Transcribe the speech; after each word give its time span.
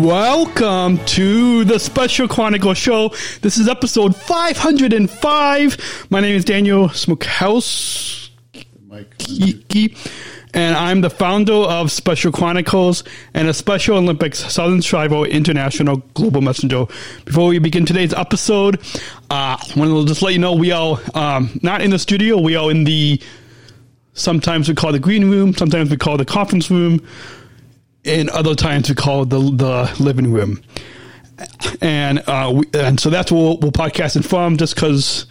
Welcome 0.00 0.96
to 1.04 1.62
the 1.64 1.78
Special 1.78 2.26
Chronicle 2.26 2.72
Show. 2.72 3.10
This 3.42 3.58
is 3.58 3.68
episode 3.68 4.16
505. 4.16 6.06
My 6.08 6.20
name 6.20 6.34
is 6.34 6.42
Daniel 6.42 6.88
Smokehouse. 6.88 8.30
Kiki, 9.18 9.94
and 10.54 10.74
I'm 10.74 11.02
the 11.02 11.10
founder 11.10 11.52
of 11.52 11.92
Special 11.92 12.32
Chronicles 12.32 13.04
and 13.34 13.46
a 13.46 13.52
Special 13.52 13.98
Olympics 13.98 14.38
Southern 14.50 14.80
Tribal 14.80 15.24
International 15.24 15.98
Global 16.14 16.40
Messenger. 16.40 16.86
Before 17.26 17.48
we 17.48 17.58
begin 17.58 17.84
today's 17.84 18.14
episode, 18.14 18.80
uh, 19.30 19.58
I 19.60 19.72
want 19.76 19.90
to 19.90 20.06
just 20.06 20.22
let 20.22 20.32
you 20.32 20.38
know 20.38 20.54
we 20.54 20.72
are 20.72 20.98
um, 21.14 21.60
not 21.62 21.82
in 21.82 21.90
the 21.90 21.98
studio. 21.98 22.40
We 22.40 22.56
are 22.56 22.70
in 22.70 22.84
the 22.84 23.20
sometimes 24.14 24.66
we 24.66 24.74
call 24.74 24.92
the 24.92 24.98
green 24.98 25.30
room, 25.30 25.54
sometimes 25.54 25.90
we 25.90 25.98
call 25.98 26.16
the 26.16 26.24
conference 26.24 26.70
room, 26.70 27.06
and 28.04 28.28
other 28.30 28.54
times 28.54 28.88
we 28.88 28.94
call 28.94 29.22
it 29.22 29.30
the 29.30 29.38
the 29.38 30.02
living 30.02 30.32
room. 30.32 30.62
And 31.80 32.22
uh, 32.26 32.52
we, 32.54 32.64
and 32.74 33.00
so 33.00 33.08
that's 33.08 33.32
what 33.32 33.40
we'll, 33.40 33.58
we'll 33.58 33.72
podcast 33.72 34.16
it 34.16 34.24
from, 34.24 34.58
just 34.58 34.74
because 34.74 35.24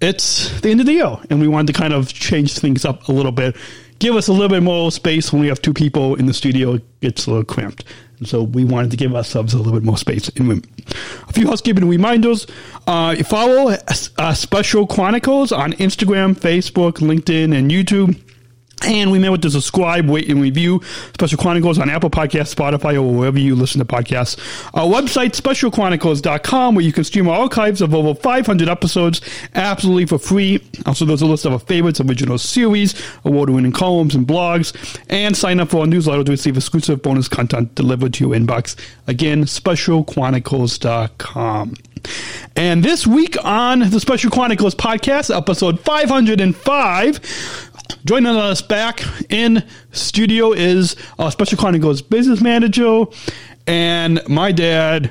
it's 0.00 0.60
the 0.60 0.70
end 0.70 0.80
of 0.80 0.86
the 0.86 0.92
year, 0.94 1.16
and 1.30 1.40
we 1.40 1.46
wanted 1.46 1.72
to 1.72 1.78
kind 1.80 1.92
of 1.92 2.12
change 2.12 2.58
things 2.58 2.84
up 2.84 3.08
a 3.08 3.12
little 3.12 3.30
bit, 3.30 3.56
give 4.00 4.16
us 4.16 4.26
a 4.26 4.32
little 4.32 4.48
bit 4.48 4.62
more 4.62 4.90
space 4.90 5.32
when 5.32 5.40
we 5.40 5.48
have 5.48 5.62
two 5.62 5.72
people 5.72 6.16
in 6.16 6.26
the 6.26 6.34
studio. 6.34 6.74
It 6.74 7.00
gets 7.00 7.26
a 7.26 7.30
little 7.30 7.44
cramped, 7.44 7.84
and 8.18 8.26
so 8.26 8.42
we 8.42 8.64
wanted 8.64 8.90
to 8.90 8.96
give 8.96 9.14
ourselves 9.14 9.54
a 9.54 9.58
little 9.58 9.72
bit 9.72 9.84
more 9.84 9.96
space 9.96 10.28
in 10.30 10.48
room. 10.48 10.62
A 11.28 11.32
few 11.32 11.46
housekeeping 11.46 11.88
reminders: 11.88 12.48
uh, 12.88 13.14
follow 13.22 13.76
uh, 14.18 14.34
Special 14.34 14.86
Chronicles 14.86 15.52
on 15.52 15.74
Instagram, 15.74 16.34
Facebook, 16.34 16.94
LinkedIn, 16.94 17.56
and 17.56 17.70
YouTube. 17.70 18.20
And 18.84 19.10
we 19.10 19.18
met 19.18 19.32
with 19.32 19.40
the 19.40 19.48
subscribe, 19.50 20.06
wait, 20.08 20.28
and 20.28 20.38
review 20.40 20.82
Special 21.14 21.38
Chronicles 21.38 21.78
on 21.78 21.88
Apple 21.88 22.10
Podcasts, 22.10 22.54
Spotify, 22.54 22.94
or 22.94 23.10
wherever 23.10 23.38
you 23.38 23.56
listen 23.56 23.78
to 23.78 23.86
podcasts. 23.86 24.38
Our 24.74 24.86
website, 24.86 25.32
specialchronicles.com, 25.32 26.74
where 26.74 26.84
you 26.84 26.92
can 26.92 27.04
stream 27.04 27.26
our 27.26 27.40
archives 27.40 27.80
of 27.80 27.94
over 27.94 28.14
500 28.14 28.68
episodes 28.68 29.22
absolutely 29.54 30.04
for 30.04 30.18
free. 30.18 30.62
Also, 30.84 31.06
there's 31.06 31.22
a 31.22 31.26
list 31.26 31.46
of 31.46 31.54
our 31.54 31.58
favorites, 31.58 32.00
original 32.00 32.36
series, 32.36 32.94
award-winning 33.24 33.72
columns 33.72 34.14
and 34.14 34.26
blogs, 34.26 34.74
and 35.08 35.34
sign 35.34 35.58
up 35.58 35.70
for 35.70 35.80
our 35.80 35.86
newsletter 35.86 36.24
to 36.24 36.32
receive 36.32 36.56
exclusive 36.56 37.00
bonus 37.00 37.28
content 37.28 37.74
delivered 37.74 38.12
to 38.14 38.28
your 38.28 38.36
inbox. 38.36 38.76
Again, 39.06 39.44
specialchronicles.com. 39.44 41.74
And 42.54 42.84
this 42.84 43.04
week 43.06 43.36
on 43.44 43.80
the 43.80 43.98
Special 43.98 44.30
Chronicles 44.30 44.76
podcast, 44.76 45.36
episode 45.36 45.80
505, 45.80 47.65
Joining 48.04 48.34
us 48.36 48.62
back 48.62 49.02
in 49.30 49.64
studio 49.92 50.52
is 50.52 50.96
uh, 51.18 51.30
Special 51.30 51.58
Chronicles 51.58 52.02
business 52.02 52.40
manager 52.40 53.04
and 53.66 54.20
my 54.28 54.52
dad, 54.52 55.10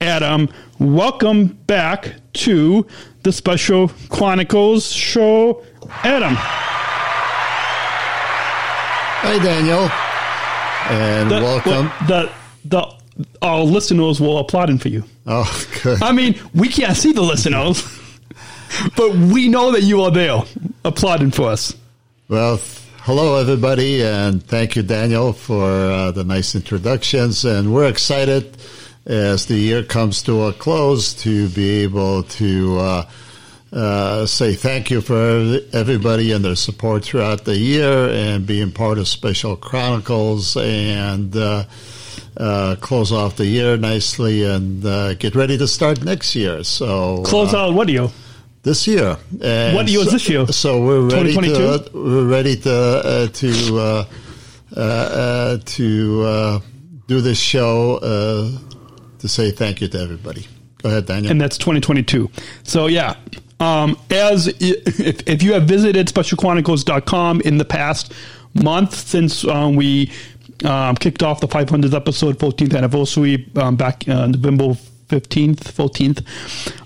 Adam. 0.00 0.48
Welcome 0.78 1.46
back 1.66 2.14
to 2.34 2.86
the 3.22 3.32
Special 3.32 3.88
Chronicles 4.08 4.90
show, 4.92 5.64
Adam. 6.04 6.34
Hi, 9.22 9.38
Daniel, 9.42 9.88
and 10.90 11.30
The, 11.30 11.40
welcome. 11.40 11.90
The 12.06 12.30
the 12.64 12.96
our 13.40 13.62
listeners 13.62 14.20
will 14.20 14.38
applauding 14.38 14.78
for 14.78 14.88
you. 14.88 15.04
Oh, 15.26 15.66
good. 15.82 16.02
I 16.02 16.12
mean, 16.12 16.38
we 16.54 16.68
can't 16.68 16.96
see 16.96 17.12
the 17.12 17.22
listeners, 17.22 17.82
but 18.96 19.12
we 19.14 19.48
know 19.48 19.72
that 19.72 19.82
you 19.82 20.02
are 20.02 20.10
there 20.10 20.42
applauding 20.84 21.30
for 21.30 21.48
us. 21.48 21.74
Well, 22.28 22.60
hello, 23.02 23.36
everybody, 23.36 24.02
and 24.02 24.42
thank 24.42 24.74
you, 24.74 24.82
Daniel, 24.82 25.32
for 25.32 25.70
uh, 25.70 26.10
the 26.10 26.24
nice 26.24 26.56
introductions. 26.56 27.44
And 27.44 27.72
we're 27.72 27.86
excited 27.86 28.56
as 29.06 29.46
the 29.46 29.56
year 29.56 29.84
comes 29.84 30.24
to 30.24 30.46
a 30.46 30.52
close 30.52 31.14
to 31.22 31.48
be 31.50 31.84
able 31.84 32.24
to 32.24 32.78
uh, 32.80 33.08
uh, 33.72 34.26
say 34.26 34.54
thank 34.54 34.90
you 34.90 35.02
for 35.02 35.60
everybody 35.72 36.32
and 36.32 36.44
their 36.44 36.56
support 36.56 37.04
throughout 37.04 37.44
the 37.44 37.56
year 37.56 38.08
and 38.08 38.44
being 38.44 38.72
part 38.72 38.98
of 38.98 39.06
Special 39.06 39.56
Chronicles 39.56 40.56
and. 40.56 41.36
Uh, 41.36 41.64
uh, 42.38 42.76
close 42.82 43.12
off 43.12 43.36
the 43.36 43.46
year 43.46 43.78
nicely 43.78 44.42
and 44.42 44.84
uh, 44.84 45.14
get 45.14 45.34
ready 45.34 45.56
to 45.56 45.66
start 45.66 46.04
next 46.04 46.34
year. 46.36 46.62
So 46.64 47.22
Close 47.22 47.54
out 47.54 47.72
what 47.72 47.86
do 47.86 47.94
you? 47.94 48.10
This 48.66 48.86
year. 48.86 49.16
And 49.40 49.74
What 49.76 49.88
year 49.88 50.00
is 50.00 50.06
so, 50.06 50.10
this 50.12 50.28
year? 50.28 50.46
So 50.48 50.82
we're 50.84 51.02
ready 51.08 51.32
2022? 51.32 51.90
to 51.90 51.96
we're 51.96 52.26
ready 52.28 52.56
to 52.56 52.74
uh, 52.74 53.26
to 53.28 53.78
uh, 53.78 54.04
uh, 54.76 54.80
uh, 54.80 55.58
to 55.64 56.22
uh, 56.24 56.60
do 57.06 57.20
this 57.20 57.38
show 57.38 57.96
uh, 58.02 58.50
to 59.20 59.28
say 59.28 59.52
thank 59.52 59.80
you 59.80 59.88
to 59.88 59.98
everybody. 60.00 60.46
Go 60.82 60.90
ahead, 60.90 61.06
Daniel. 61.06 61.30
and 61.30 61.40
that's 61.40 61.56
2022. 61.58 62.28
So 62.64 62.88
yeah, 62.88 63.14
um, 63.60 63.96
as 64.10 64.48
if, 64.60 65.26
if 65.28 65.42
you 65.44 65.52
have 65.54 65.64
visited 65.64 66.08
specialchronicles.com 66.08 67.40
in 67.42 67.58
the 67.58 67.64
past 67.64 68.12
month 68.54 68.94
since 68.94 69.44
um, 69.46 69.76
we 69.76 70.10
um, 70.64 70.96
kicked 70.96 71.22
off 71.22 71.40
the 71.40 71.48
500th 71.48 71.94
episode, 71.94 72.38
14th 72.38 72.76
anniversary 72.76 73.48
um, 73.56 73.76
back 73.76 74.08
uh, 74.08 74.26
November 74.26 74.74
15th, 75.08 75.60
14th, 75.72 76.24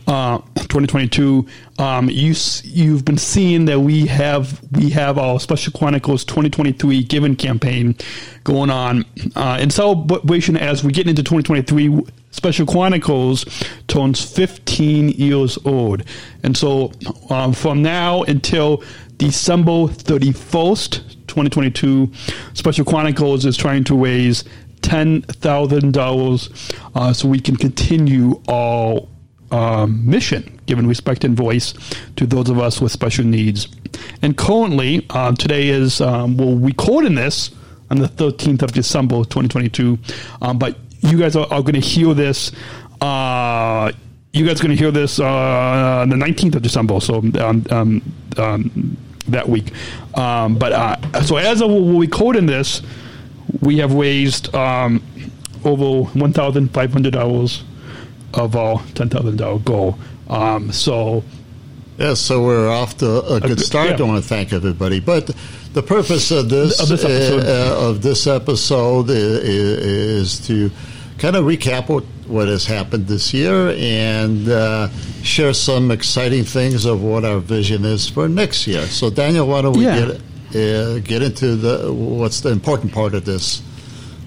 uh, 0.07 0.39
2022. 0.71 1.47
Um, 1.79 2.09
you 2.09 2.35
you've 2.63 3.05
been 3.05 3.19
seeing 3.19 3.67
that 3.67 3.81
we 3.81 4.07
have 4.07 4.61
we 4.73 4.91
have 4.91 5.19
our 5.19 5.39
Special 5.41 5.73
Chronicles 5.73 6.25
2023 6.25 7.03
Giving 7.05 7.37
campaign 7.37 7.97
going 8.45 8.71
on 8.71 9.05
uh, 9.37 9.59
in 9.61 9.71
celebration 9.71 10.57
as 10.57 10.83
we 10.83 10.93
get 10.93 11.09
into 11.09 11.23
2023. 11.23 12.01
Special 12.31 12.65
Chronicles 12.65 13.45
turns 13.89 14.25
15 14.25 15.11
years 15.11 15.59
old, 15.65 16.05
and 16.45 16.57
so 16.57 16.93
um, 17.29 17.53
from 17.53 17.83
now 17.83 18.23
until 18.23 18.83
December 19.17 19.71
31st, 19.71 21.27
2022, 21.27 22.11
Special 22.55 22.85
Chronicles 22.85 23.45
is 23.45 23.57
trying 23.57 23.85
to 23.85 23.97
raise 23.97 24.45
ten 24.83 25.23
thousand 25.23 25.93
dollars 25.93 26.49
uh, 26.95 27.13
so 27.13 27.29
we 27.29 27.41
can 27.41 27.57
continue 27.57 28.41
our 28.49 29.07
uh, 29.51 29.87
mission, 29.87 30.61
given 30.67 30.87
respect 30.87 31.25
and 31.25 31.37
voice 31.37 31.75
to 32.17 32.27
those 32.27 32.49
of 32.49 32.59
us 32.59 32.81
with 32.81 32.93
special 32.93 33.25
needs. 33.25 33.69
And 34.23 34.37
currently, 34.37 35.07
uh, 35.11 35.33
today 35.33 35.69
is, 35.69 36.01
um, 36.01 36.37
we're 36.37 36.67
recording 36.67 37.15
this 37.15 37.51
on 37.91 37.99
the 37.99 38.09
13th 38.09 38.63
of 38.63 38.73
December, 38.73 39.17
2022. 39.17 39.99
Um, 40.43 40.59
but 40.59 40.79
you 41.01 41.19
guys 41.19 41.37
are, 41.37 41.47
are 41.51 41.63
going 41.63 41.75
to 41.75 41.81
hear 41.81 42.15
this. 42.15 42.53
Uh, 43.01 43.91
you 44.33 44.47
guys 44.47 44.61
are 44.61 44.63
going 44.63 44.77
to 44.77 44.83
hear 44.83 44.93
this 44.93 45.19
uh, 45.19 46.07
the 46.09 46.15
19th 46.15 46.55
of 46.57 46.63
December. 46.63 47.01
So, 47.01 47.17
um, 47.19 47.67
um, 47.71 48.03
um 48.37 48.97
that 49.29 49.49
week. 49.49 49.73
Um, 50.17 50.57
but 50.57 50.73
uh, 50.73 51.23
so, 51.23 51.37
as 51.37 51.61
of 51.61 51.71
we're 51.71 52.01
recording 52.01 52.47
this, 52.47 52.83
we 53.61 53.79
have 53.79 53.93
raised 53.93 54.55
over 54.55 55.11
$1,500 55.65 57.63
of 58.35 58.57
our 58.57 58.81
ten 58.95 59.09
thousand 59.09 59.37
dollar 59.39 59.59
goal. 59.61 59.99
Um, 60.29 60.71
so 60.73 61.23
Yeah, 61.99 62.15
so 62.15 62.43
we're 62.43 62.71
off 62.71 62.97
to 62.99 63.23
a 63.27 63.41
good 63.41 63.61
start. 63.61 63.91
yeah. 63.91 64.05
I 64.05 64.09
want 64.09 64.23
to 64.23 64.29
thank 64.29 64.53
everybody. 64.53 65.01
But 65.01 65.31
the 65.75 65.83
purpose 65.83 66.31
of 66.31 66.49
this 66.49 66.81
Of 66.81 66.89
this 66.89 67.05
episode. 67.05 67.45
uh, 67.45 67.85
uh, 67.85 67.89
of 67.91 68.03
this 68.03 68.27
episode 68.27 69.11
i- 69.11 69.15
i- 69.15 69.17
is 70.21 70.39
to 70.47 70.71
kind 71.19 71.37
of 71.37 71.45
recap 71.45 71.89
what, 71.91 72.05
what 72.27 72.49
has 72.49 72.65
happened 72.65 73.07
this 73.07 73.35
year 73.35 73.75
and 73.77 74.49
uh, 74.49 74.89
share 75.23 75.53
some 75.53 75.91
exciting 75.91 76.45
things 76.45 76.87
of 76.87 77.03
what 77.03 77.25
our 77.27 77.39
vision 77.41 77.85
is 77.85 78.09
for 78.09 78.29
next 78.29 78.67
year. 78.67 78.87
So, 78.87 79.11
Daniel, 79.11 79.47
why 79.47 79.61
don't 79.63 79.77
we 79.77 79.85
Yeah. 79.85 80.07
get 80.07 80.21
uh, 80.53 80.99
get 81.01 81.23
into 81.23 81.55
the 81.57 81.93
what's 81.93 82.41
the 82.41 82.51
important 82.51 82.93
part 82.93 83.15
of 83.15 83.25
this 83.25 83.61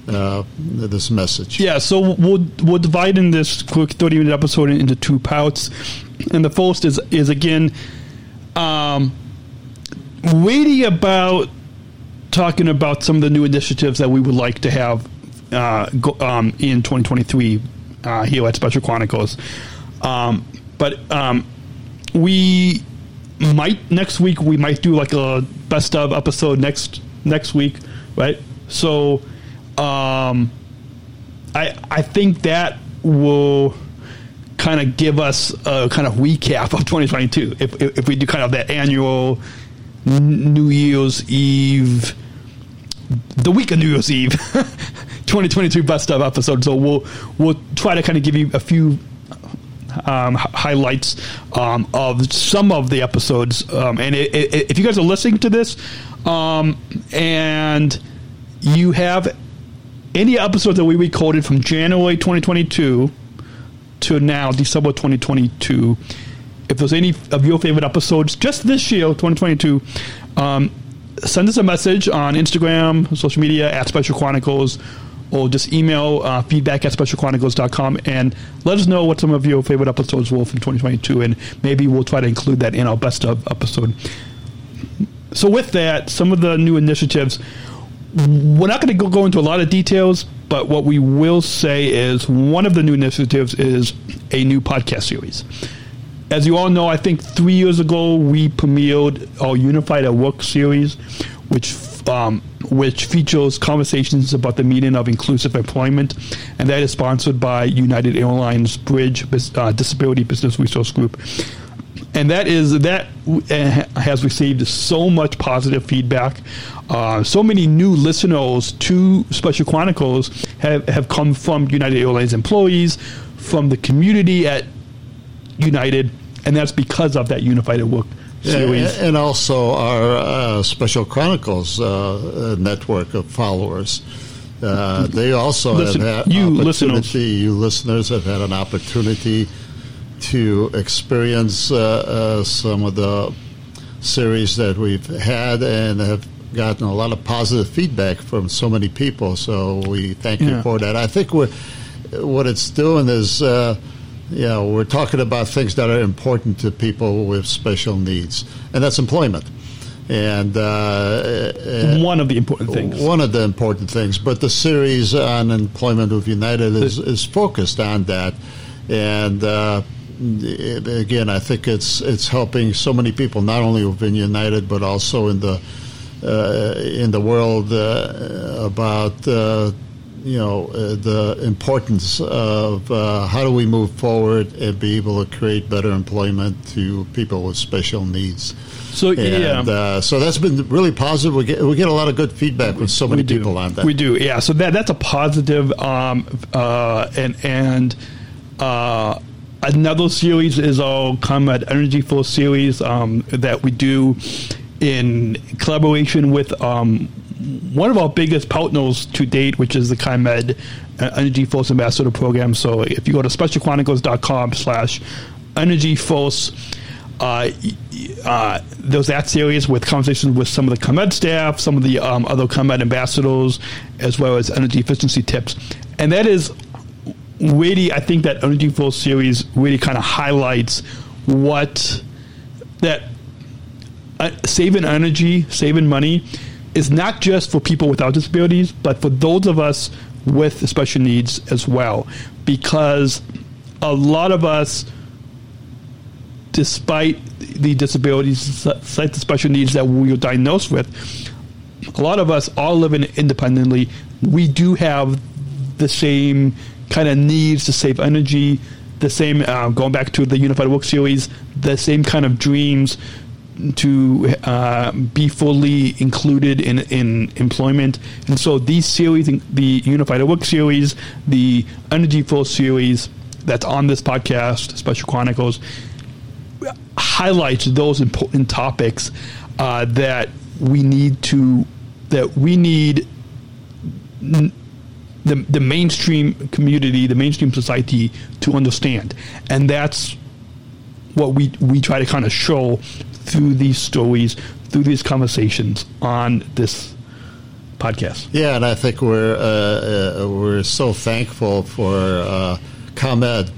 uh, 0.08 0.44
this 0.58 1.10
message? 1.10 1.60
yeah, 1.60 1.78
so 1.78 2.16
we'll 2.16 2.46
we'll 2.64 2.80
divide 2.80 3.18
in 3.18 3.32
this 3.32 3.62
quick 3.62 3.92
thirty 3.92 4.18
minute 4.18 4.34
episode 4.34 4.70
into 4.70 4.96
two 4.96 5.20
parts, 5.20 5.70
and 6.32 6.44
the 6.44 6.50
first 6.50 6.86
is 6.86 7.00
is 7.12 7.30
again, 7.30 7.74
um, 8.56 9.12
reading 10.34 10.86
about 10.86 11.50
talking 12.32 12.68
about 12.68 13.04
some 13.04 13.18
of 13.18 13.22
the 13.22 13.30
new 13.30 13.44
initiatives 13.44 14.00
that 14.00 14.10
we 14.10 14.20
would 14.20 14.34
like 14.36 14.60
to 14.60 14.72
have 14.72 15.08
uh, 15.54 15.88
go, 16.02 16.18
um, 16.20 16.48
in 16.60 16.82
2023 16.82 17.62
uh, 18.04 18.24
here 18.24 18.46
at 18.48 18.56
Special 18.56 18.82
Chronicles. 18.82 19.38
Um, 20.02 20.46
but 20.78 21.00
um, 21.12 21.46
we 22.14 22.84
might 23.40 23.92
next 23.92 24.20
week 24.20 24.42
we 24.42 24.58
might 24.58 24.82
do 24.82 24.96
like 24.96 25.14
a 25.14 25.42
best 25.70 25.96
of 25.96 26.12
episode 26.12 26.60
next 26.60 27.02
next 27.26 27.54
week, 27.54 27.78
right? 28.16 28.38
So, 28.68 29.22
um, 29.78 30.52
I 31.56 31.76
I 31.90 32.02
think 32.02 32.42
that 32.44 32.78
will 33.04 33.76
kind 34.58 34.80
of 34.80 34.96
give 34.96 35.20
us 35.20 35.52
a 35.66 35.90
kind 35.90 36.08
of 36.08 36.14
recap 36.14 36.74
of 36.74 36.86
2022 36.86 37.56
if 37.60 37.82
if, 37.82 37.98
if 38.00 38.08
we 38.08 38.16
do 38.16 38.26
kind 38.26 38.44
of 38.44 38.52
that 38.52 38.70
annual 38.70 39.40
New 40.06 40.70
Year's 40.70 41.30
Eve, 41.30 42.14
the 43.38 43.52
week 43.52 43.72
of 43.72 43.80
New 43.80 43.90
Year's 43.90 44.12
Eve, 44.12 44.32
2022 45.26 45.82
best 45.84 46.12
of 46.12 46.22
episode. 46.22 46.64
So 46.64 46.76
we'll 46.76 47.06
we'll 47.38 47.60
try 47.76 47.96
to 47.96 48.02
kind 48.02 48.18
of 48.18 48.24
give 48.24 48.36
you 48.36 48.50
a 48.54 48.60
few 48.60 49.00
um, 50.06 50.36
highlights 50.36 51.16
um, 51.54 51.88
of 51.94 52.32
some 52.34 52.72
of 52.72 52.90
the 52.90 53.02
episodes. 53.02 53.72
Um, 53.74 54.00
and 54.00 54.16
it, 54.16 54.34
it, 54.34 54.72
if 54.72 54.78
you 54.78 54.86
guys 54.86 54.98
are 54.98 55.04
listening 55.04 55.40
to 55.40 55.50
this 55.50 55.78
um, 56.26 56.78
and 57.12 58.00
you 58.62 58.92
have 58.92 59.36
any 60.16 60.38
episodes 60.38 60.78
that 60.78 60.86
we 60.86 60.96
recorded 60.96 61.46
from 61.46 61.62
January 61.62 62.16
2022 62.16 63.12
to 64.02 64.20
now, 64.20 64.52
December 64.52 64.92
2022, 64.92 65.98
if 66.70 66.78
there's 66.78 66.94
any 66.94 67.14
of 67.32 67.46
your 67.46 67.60
favorite 67.60 67.84
episodes 67.84 68.36
just 68.36 68.66
this 68.68 68.92
year, 68.92 69.08
2022, 69.08 69.82
um, 70.38 70.72
send 71.20 71.48
us 71.50 71.58
a 71.58 71.64
message 71.64 72.08
on 72.10 72.36
Instagram, 72.36 73.16
social 73.18 73.42
media, 73.42 73.72
at 73.72 73.88
Special 73.88 74.18
Chronicles 74.18 74.80
or 75.34 75.50
just 75.50 75.74
email 75.74 76.22
uh, 76.24 76.44
feedback 76.44 76.86
at 76.86 76.92
specialchronicles.com 76.92 77.98
and 78.06 78.36
let 78.66 78.78
us 78.78 78.86
know 78.86 79.04
what 79.04 79.20
some 79.20 79.32
of 79.32 79.48
your 79.48 79.64
favorite 79.64 79.90
episodes 79.90 80.32
were 80.32 80.46
from 80.46 80.60
2022, 80.60 81.22
and 81.22 81.36
maybe 81.64 81.88
we'll 81.88 82.04
try 82.04 82.22
to 82.22 82.28
include 82.28 82.60
that 82.60 82.76
in 82.76 82.86
our 82.86 82.96
best 82.96 83.26
of 83.26 83.46
episode. 83.48 83.96
So, 85.34 85.50
with 85.50 85.72
that, 85.72 86.12
some 86.12 86.32
of 86.32 86.42
the 86.42 86.56
new 86.60 86.78
initiatives, 86.78 87.40
we're 88.16 88.68
not 88.68 88.80
going 88.80 88.96
to 88.96 89.10
go 89.10 89.26
into 89.26 89.40
a 89.40 89.42
lot 89.42 89.60
of 89.60 89.70
details, 89.70 90.26
but 90.48 90.70
what 90.70 90.84
we 90.84 91.00
will 91.00 91.42
say 91.42 91.88
is 91.88 92.30
one 92.30 92.66
of 92.66 92.76
the 92.76 92.84
new 92.84 92.94
initiatives 92.94 93.56
is 93.56 93.94
a 94.32 94.44
new 94.44 94.62
podcast 94.62 95.04
series. 95.04 95.44
As 96.30 96.46
you 96.46 96.58
all 96.58 96.70
know, 96.70 96.88
I 96.88 96.98
think 96.98 97.24
three 97.24 97.54
years 97.54 97.80
ago 97.80 98.16
we 98.16 98.50
premiered 98.50 99.42
our 99.42 99.58
Unified 99.58 100.06
at 100.06 100.14
Work 100.14 100.44
series, 100.44 100.96
which 101.50 101.76
um, 102.08 102.42
which 102.70 103.06
features 103.06 103.58
conversations 103.58 104.34
about 104.34 104.58
the 104.58 104.64
meaning 104.64 104.96
of 104.96 105.08
inclusive 105.08 105.56
employment, 105.56 106.16
and 106.60 106.70
that 106.70 106.82
is 106.82 106.92
sponsored 106.92 107.40
by 107.40 107.66
United 107.66 108.16
Airlines 108.16 108.78
Bridge 108.78 109.26
uh, 109.56 109.72
Disability 109.72 110.24
Business 110.24 110.60
Resource 110.60 110.92
Group. 110.92 111.20
And 112.16 112.30
that 112.30 112.48
is 112.48 112.78
that 112.80 113.08
uh, 113.28 114.00
has 114.00 114.24
received 114.24 114.68
so 114.68 115.10
much 115.10 115.38
positive 115.40 115.84
feedback. 115.86 116.42
Uh, 116.90 117.24
so 117.24 117.42
many 117.42 117.66
new 117.66 117.92
listeners 117.92 118.74
to 118.74 119.26
Special 119.32 119.66
Chronicles 119.66 120.30
have, 120.60 120.88
have 120.90 121.08
come 121.10 121.34
from 121.34 121.70
United 121.72 121.98
Airlines 121.98 122.34
employees, 122.34 122.98
from 123.38 123.70
the 123.70 123.78
community 123.78 124.48
at 124.48 124.66
United, 125.58 126.12
and 126.46 126.56
that's 126.56 126.72
because 126.72 127.16
of 127.16 127.30
that 127.30 127.42
unified 127.42 127.80
at 127.80 127.88
work 127.88 128.06
series. 128.44 128.98
And 129.00 129.18
also 129.18 129.72
our 129.72 130.18
uh, 130.18 130.64
Special 130.64 131.06
Chronicles 131.06 131.80
uh, 131.80 132.56
network 132.60 133.14
of 133.14 133.26
followers. 133.26 134.02
Uh, 134.62 135.08
they 135.08 135.34
also 135.34 135.74
Listen, 135.74 136.02
have 136.02 136.26
had 136.26 136.34
you 136.34 136.62
opportunity. 136.62 136.64
Listeners. 136.64 137.16
You 137.16 137.52
listeners 137.54 138.10
have 138.10 138.24
had 138.24 138.42
an 138.42 138.54
opportunity 138.54 139.48
to 140.32 140.72
experience 140.74 141.72
uh, 141.72 141.78
uh, 141.80 142.44
some 142.44 142.84
of 142.84 142.96
the 142.96 143.34
series 144.02 144.56
that 144.58 144.78
we've 144.78 145.06
had 145.06 145.64
and 145.64 146.00
have 146.00 146.28
gotten 146.54 146.86
a 146.86 146.94
lot 146.94 147.12
of 147.12 147.24
positive 147.24 147.68
feedback 147.68 148.18
from 148.18 148.50
so 148.50 148.70
many 148.70 148.90
people. 148.90 149.36
So 149.36 149.82
we 149.88 150.14
thank 150.14 150.42
yeah. 150.42 150.58
you 150.58 150.62
for 150.62 150.80
that. 150.80 150.96
I 150.96 151.08
think 151.08 151.34
what 151.34 152.48
it's 152.48 152.70
doing 152.70 153.10
is 153.10 153.42
uh, 153.42 153.76
you 154.30 154.48
know, 154.48 154.68
we're 154.68 154.84
talking 154.84 155.20
about 155.20 155.48
things 155.48 155.76
that 155.76 155.90
are 155.90 156.00
important 156.00 156.60
to 156.60 156.72
people 156.72 157.26
with 157.26 157.46
special 157.46 157.98
needs, 157.98 158.46
and 158.74 158.84
that's 158.84 159.00
employment. 159.00 159.46
And 160.10 160.56
uh, 160.58 161.98
one 162.00 162.20
of 162.20 162.28
the 162.28 162.38
important 162.38 162.72
things. 162.72 163.02
One 163.02 163.22
of 163.22 163.32
the 163.32 163.44
important 163.44 163.90
things. 163.90 164.18
But 164.18 164.42
the 164.42 164.50
series 164.50 165.16
on 165.16 165.50
employment 165.50 166.12
with 166.12 166.28
United 166.28 166.76
is, 166.76 167.00
is 167.00 167.24
focused 167.24 167.80
on 167.80 168.04
that. 168.06 168.34
And 168.90 169.42
uh, 169.44 169.82
again, 170.20 171.30
I 171.30 171.40
think 171.40 171.68
it's 171.68 172.02
it's 172.02 172.28
helping 172.28 172.74
so 172.74 172.94
many 172.94 173.12
people, 173.12 173.42
not 173.42 173.62
only 173.62 173.86
within 173.86 174.16
United, 174.16 174.68
but 174.68 174.84
also 174.84 175.28
in 175.30 175.40
the 175.40 175.60
uh, 176.24 176.74
in 176.78 177.12
the 177.12 177.20
world 177.22 177.72
uh, 177.74 178.66
about 178.66 179.28
uh, 179.28 179.72
you 180.24 180.38
know 180.38 180.68
uh, 180.68 180.96
the 180.96 181.40
importance 181.44 182.22
of 182.22 182.90
uh, 182.92 183.28
how 183.28 183.44
do 183.44 183.52
we 183.52 183.66
move 183.66 183.92
forward 183.92 184.54
and 184.54 184.80
be 184.80 184.96
able 184.96 185.24
to 185.24 185.38
create 185.38 185.70
better 185.70 185.92
employment 185.92 186.56
to 186.70 187.06
people 187.14 187.44
with 187.44 187.58
special 187.58 188.06
needs. 188.06 188.56
So 188.94 189.10
and, 189.10 189.20
yeah, 189.20 189.60
uh, 189.62 190.02
so 190.02 190.20
that's 190.20 190.38
been 190.38 190.70
really 190.70 190.92
positive. 190.92 191.36
We 191.36 191.46
get 191.46 191.62
we 191.62 191.76
get 191.76 191.88
a 191.88 191.94
lot 191.94 192.08
of 192.08 192.16
good 192.16 192.32
feedback 192.32 192.78
with 192.78 192.92
so 192.92 193.08
many 193.08 193.24
people 193.24 193.58
on 193.58 193.74
that. 193.74 193.86
We 193.86 193.94
do, 193.94 194.16
yeah. 194.16 194.40
So 194.40 194.54
that 194.54 194.72
that's 194.74 194.90
a 194.90 194.96
positive, 194.96 195.72
um, 195.80 196.28
uh, 196.54 197.12
and 197.18 197.36
and. 197.44 197.96
Uh, 198.60 199.20
another 199.64 200.10
series 200.10 200.60
is 200.60 200.80
our 200.80 201.16
ComEd 201.18 201.64
Energy 201.70 202.02
Force 202.02 202.28
series 202.28 202.82
um, 202.82 203.24
that 203.30 203.64
we 203.64 203.72
do 203.72 204.16
in 204.82 205.36
collaboration 205.60 206.32
with 206.32 206.60
um, 206.62 207.08
one 207.74 207.90
of 207.90 207.98
our 207.98 208.10
biggest 208.10 208.50
partners 208.50 209.06
to 209.08 209.26
date, 209.26 209.58
which 209.58 209.76
is 209.76 209.90
the 209.90 209.96
ComEd 209.96 210.58
uh, 211.00 211.12
Energy 211.16 211.46
Force 211.46 211.72
Ambassador 211.72 212.12
Program. 212.12 212.54
So 212.54 212.82
if 212.82 213.08
you 213.08 213.14
go 213.14 213.22
to 213.22 213.30
specialchronicles.com 213.30 214.54
slash 214.54 215.02
energy 215.56 215.96
force, 215.96 216.52
uh, 217.20 217.50
uh, 218.26 218.60
there's 218.80 219.08
that 219.08 219.30
series 219.30 219.70
with 219.70 219.86
conversations 219.86 220.38
with 220.38 220.48
some 220.48 220.68
of 220.68 220.78
the 220.78 220.86
ComEd 220.86 221.14
staff, 221.14 221.60
some 221.60 221.78
of 221.78 221.84
the 221.84 222.00
um, 222.00 222.26
other 222.26 222.48
ComEd 222.48 222.82
ambassadors, 222.82 223.60
as 224.00 224.20
well 224.20 224.36
as 224.36 224.50
energy 224.50 224.80
efficiency 224.80 225.22
tips. 225.22 225.56
And 226.00 226.12
that 226.12 226.26
is 226.26 226.52
really, 227.52 227.92
I 227.92 228.00
think 228.00 228.24
that 228.24 228.44
Energy 228.44 228.70
Force 228.70 228.96
series 228.96 229.46
really 229.56 229.78
kind 229.78 229.98
of 229.98 230.04
highlights 230.04 230.82
what 231.26 232.04
that 232.80 233.04
uh, 234.20 234.32
saving 234.46 234.86
energy, 234.86 235.44
saving 235.50 235.88
money 235.88 236.26
is 236.76 236.90
not 236.90 237.22
just 237.22 237.52
for 237.52 237.60
people 237.60 237.90
without 237.90 238.14
disabilities, 238.14 238.72
but 238.72 239.02
for 239.02 239.10
those 239.10 239.46
of 239.46 239.60
us 239.60 239.92
with 240.26 240.68
special 240.68 241.02
needs 241.02 241.40
as 241.52 241.68
well. 241.68 242.08
Because 242.46 243.22
a 243.82 243.94
lot 243.94 244.32
of 244.32 244.46
us, 244.46 244.86
despite 246.52 247.24
the 247.40 247.76
disabilities, 247.76 248.64
despite 248.64 249.14
the 249.14 249.20
special 249.20 249.52
needs 249.52 249.74
that 249.74 249.86
we 249.86 250.12
are 250.14 250.18
diagnosed 250.18 250.72
with, 250.72 250.88
a 251.96 252.02
lot 252.02 252.20
of 252.20 252.32
us 252.32 252.50
are 252.58 252.74
living 252.74 253.04
independently. 253.18 253.90
We 254.22 254.48
do 254.48 254.76
have 254.76 255.20
the 255.78 255.90
same 255.90 256.56
kind 256.94 257.10
of 257.10 257.18
needs 257.18 257.66
to 257.66 257.74
save 257.74 258.00
energy, 258.00 258.60
the 259.00 259.10
same, 259.10 259.42
uh, 259.42 259.70
going 259.70 259.92
back 259.92 260.12
to 260.14 260.26
the 260.26 260.38
Unified 260.38 260.68
Work 260.68 260.84
Series, 260.84 261.28
the 261.60 261.76
same 261.76 262.04
kind 262.04 262.26
of 262.26 262.38
dreams 262.38 262.98
to 263.76 264.34
uh, 264.44 264.92
be 264.92 265.28
fully 265.28 265.96
included 266.00 266.62
in, 266.62 266.80
in 266.92 267.32
employment. 267.36 268.00
And 268.28 268.40
so 268.40 268.60
these 268.60 268.86
series, 268.86 269.26
the 269.26 269.82
Unified 269.84 270.24
Work 270.24 270.46
series, 270.46 270.96
the 271.28 271.66
Energy 271.92 272.22
Force 272.22 272.50
series 272.50 273.10
that's 273.46 273.66
on 273.66 273.88
this 273.88 274.02
podcast, 274.02 274.78
Special 274.78 275.08
Chronicles, 275.08 275.60
highlights 276.98 277.66
those 277.66 278.02
important 278.02 278.50
topics 278.50 279.12
uh, 279.60 279.86
that 279.86 280.30
we 280.60 280.84
need 280.84 281.22
to, 281.24 281.66
that 282.10 282.38
we 282.38 282.56
need 282.56 283.08
the, 285.26 285.36
the 285.36 285.60
mainstream 285.60 286.34
community, 286.50 287.08
the 287.08 287.16
mainstream 287.16 287.54
society 287.54 288.12
to 288.42 288.54
understand. 288.54 289.14
And 289.50 289.70
that's 289.70 290.16
what 291.16 291.34
we, 291.34 291.52
we 291.60 291.80
try 291.80 292.00
to 292.00 292.06
kind 292.06 292.26
of 292.26 292.32
show 292.32 292.78
through 292.78 293.54
these 293.56 293.78
stories, 293.78 294.36
through 294.70 294.84
these 294.84 295.04
conversations 295.04 295.86
on 296.02 296.44
this 296.56 296.94
podcast. 297.78 298.28
Yeah, 298.32 298.56
and 298.56 298.66
I 298.66 298.76
think 298.76 299.02
we're 299.02 299.36
uh, 299.36 300.24
uh, 300.24 300.30
we're 300.30 300.64
so 300.64 300.94
thankful 300.94 301.64
for 301.64 301.96
uh, 301.96 302.58
ComEd. 302.96 303.52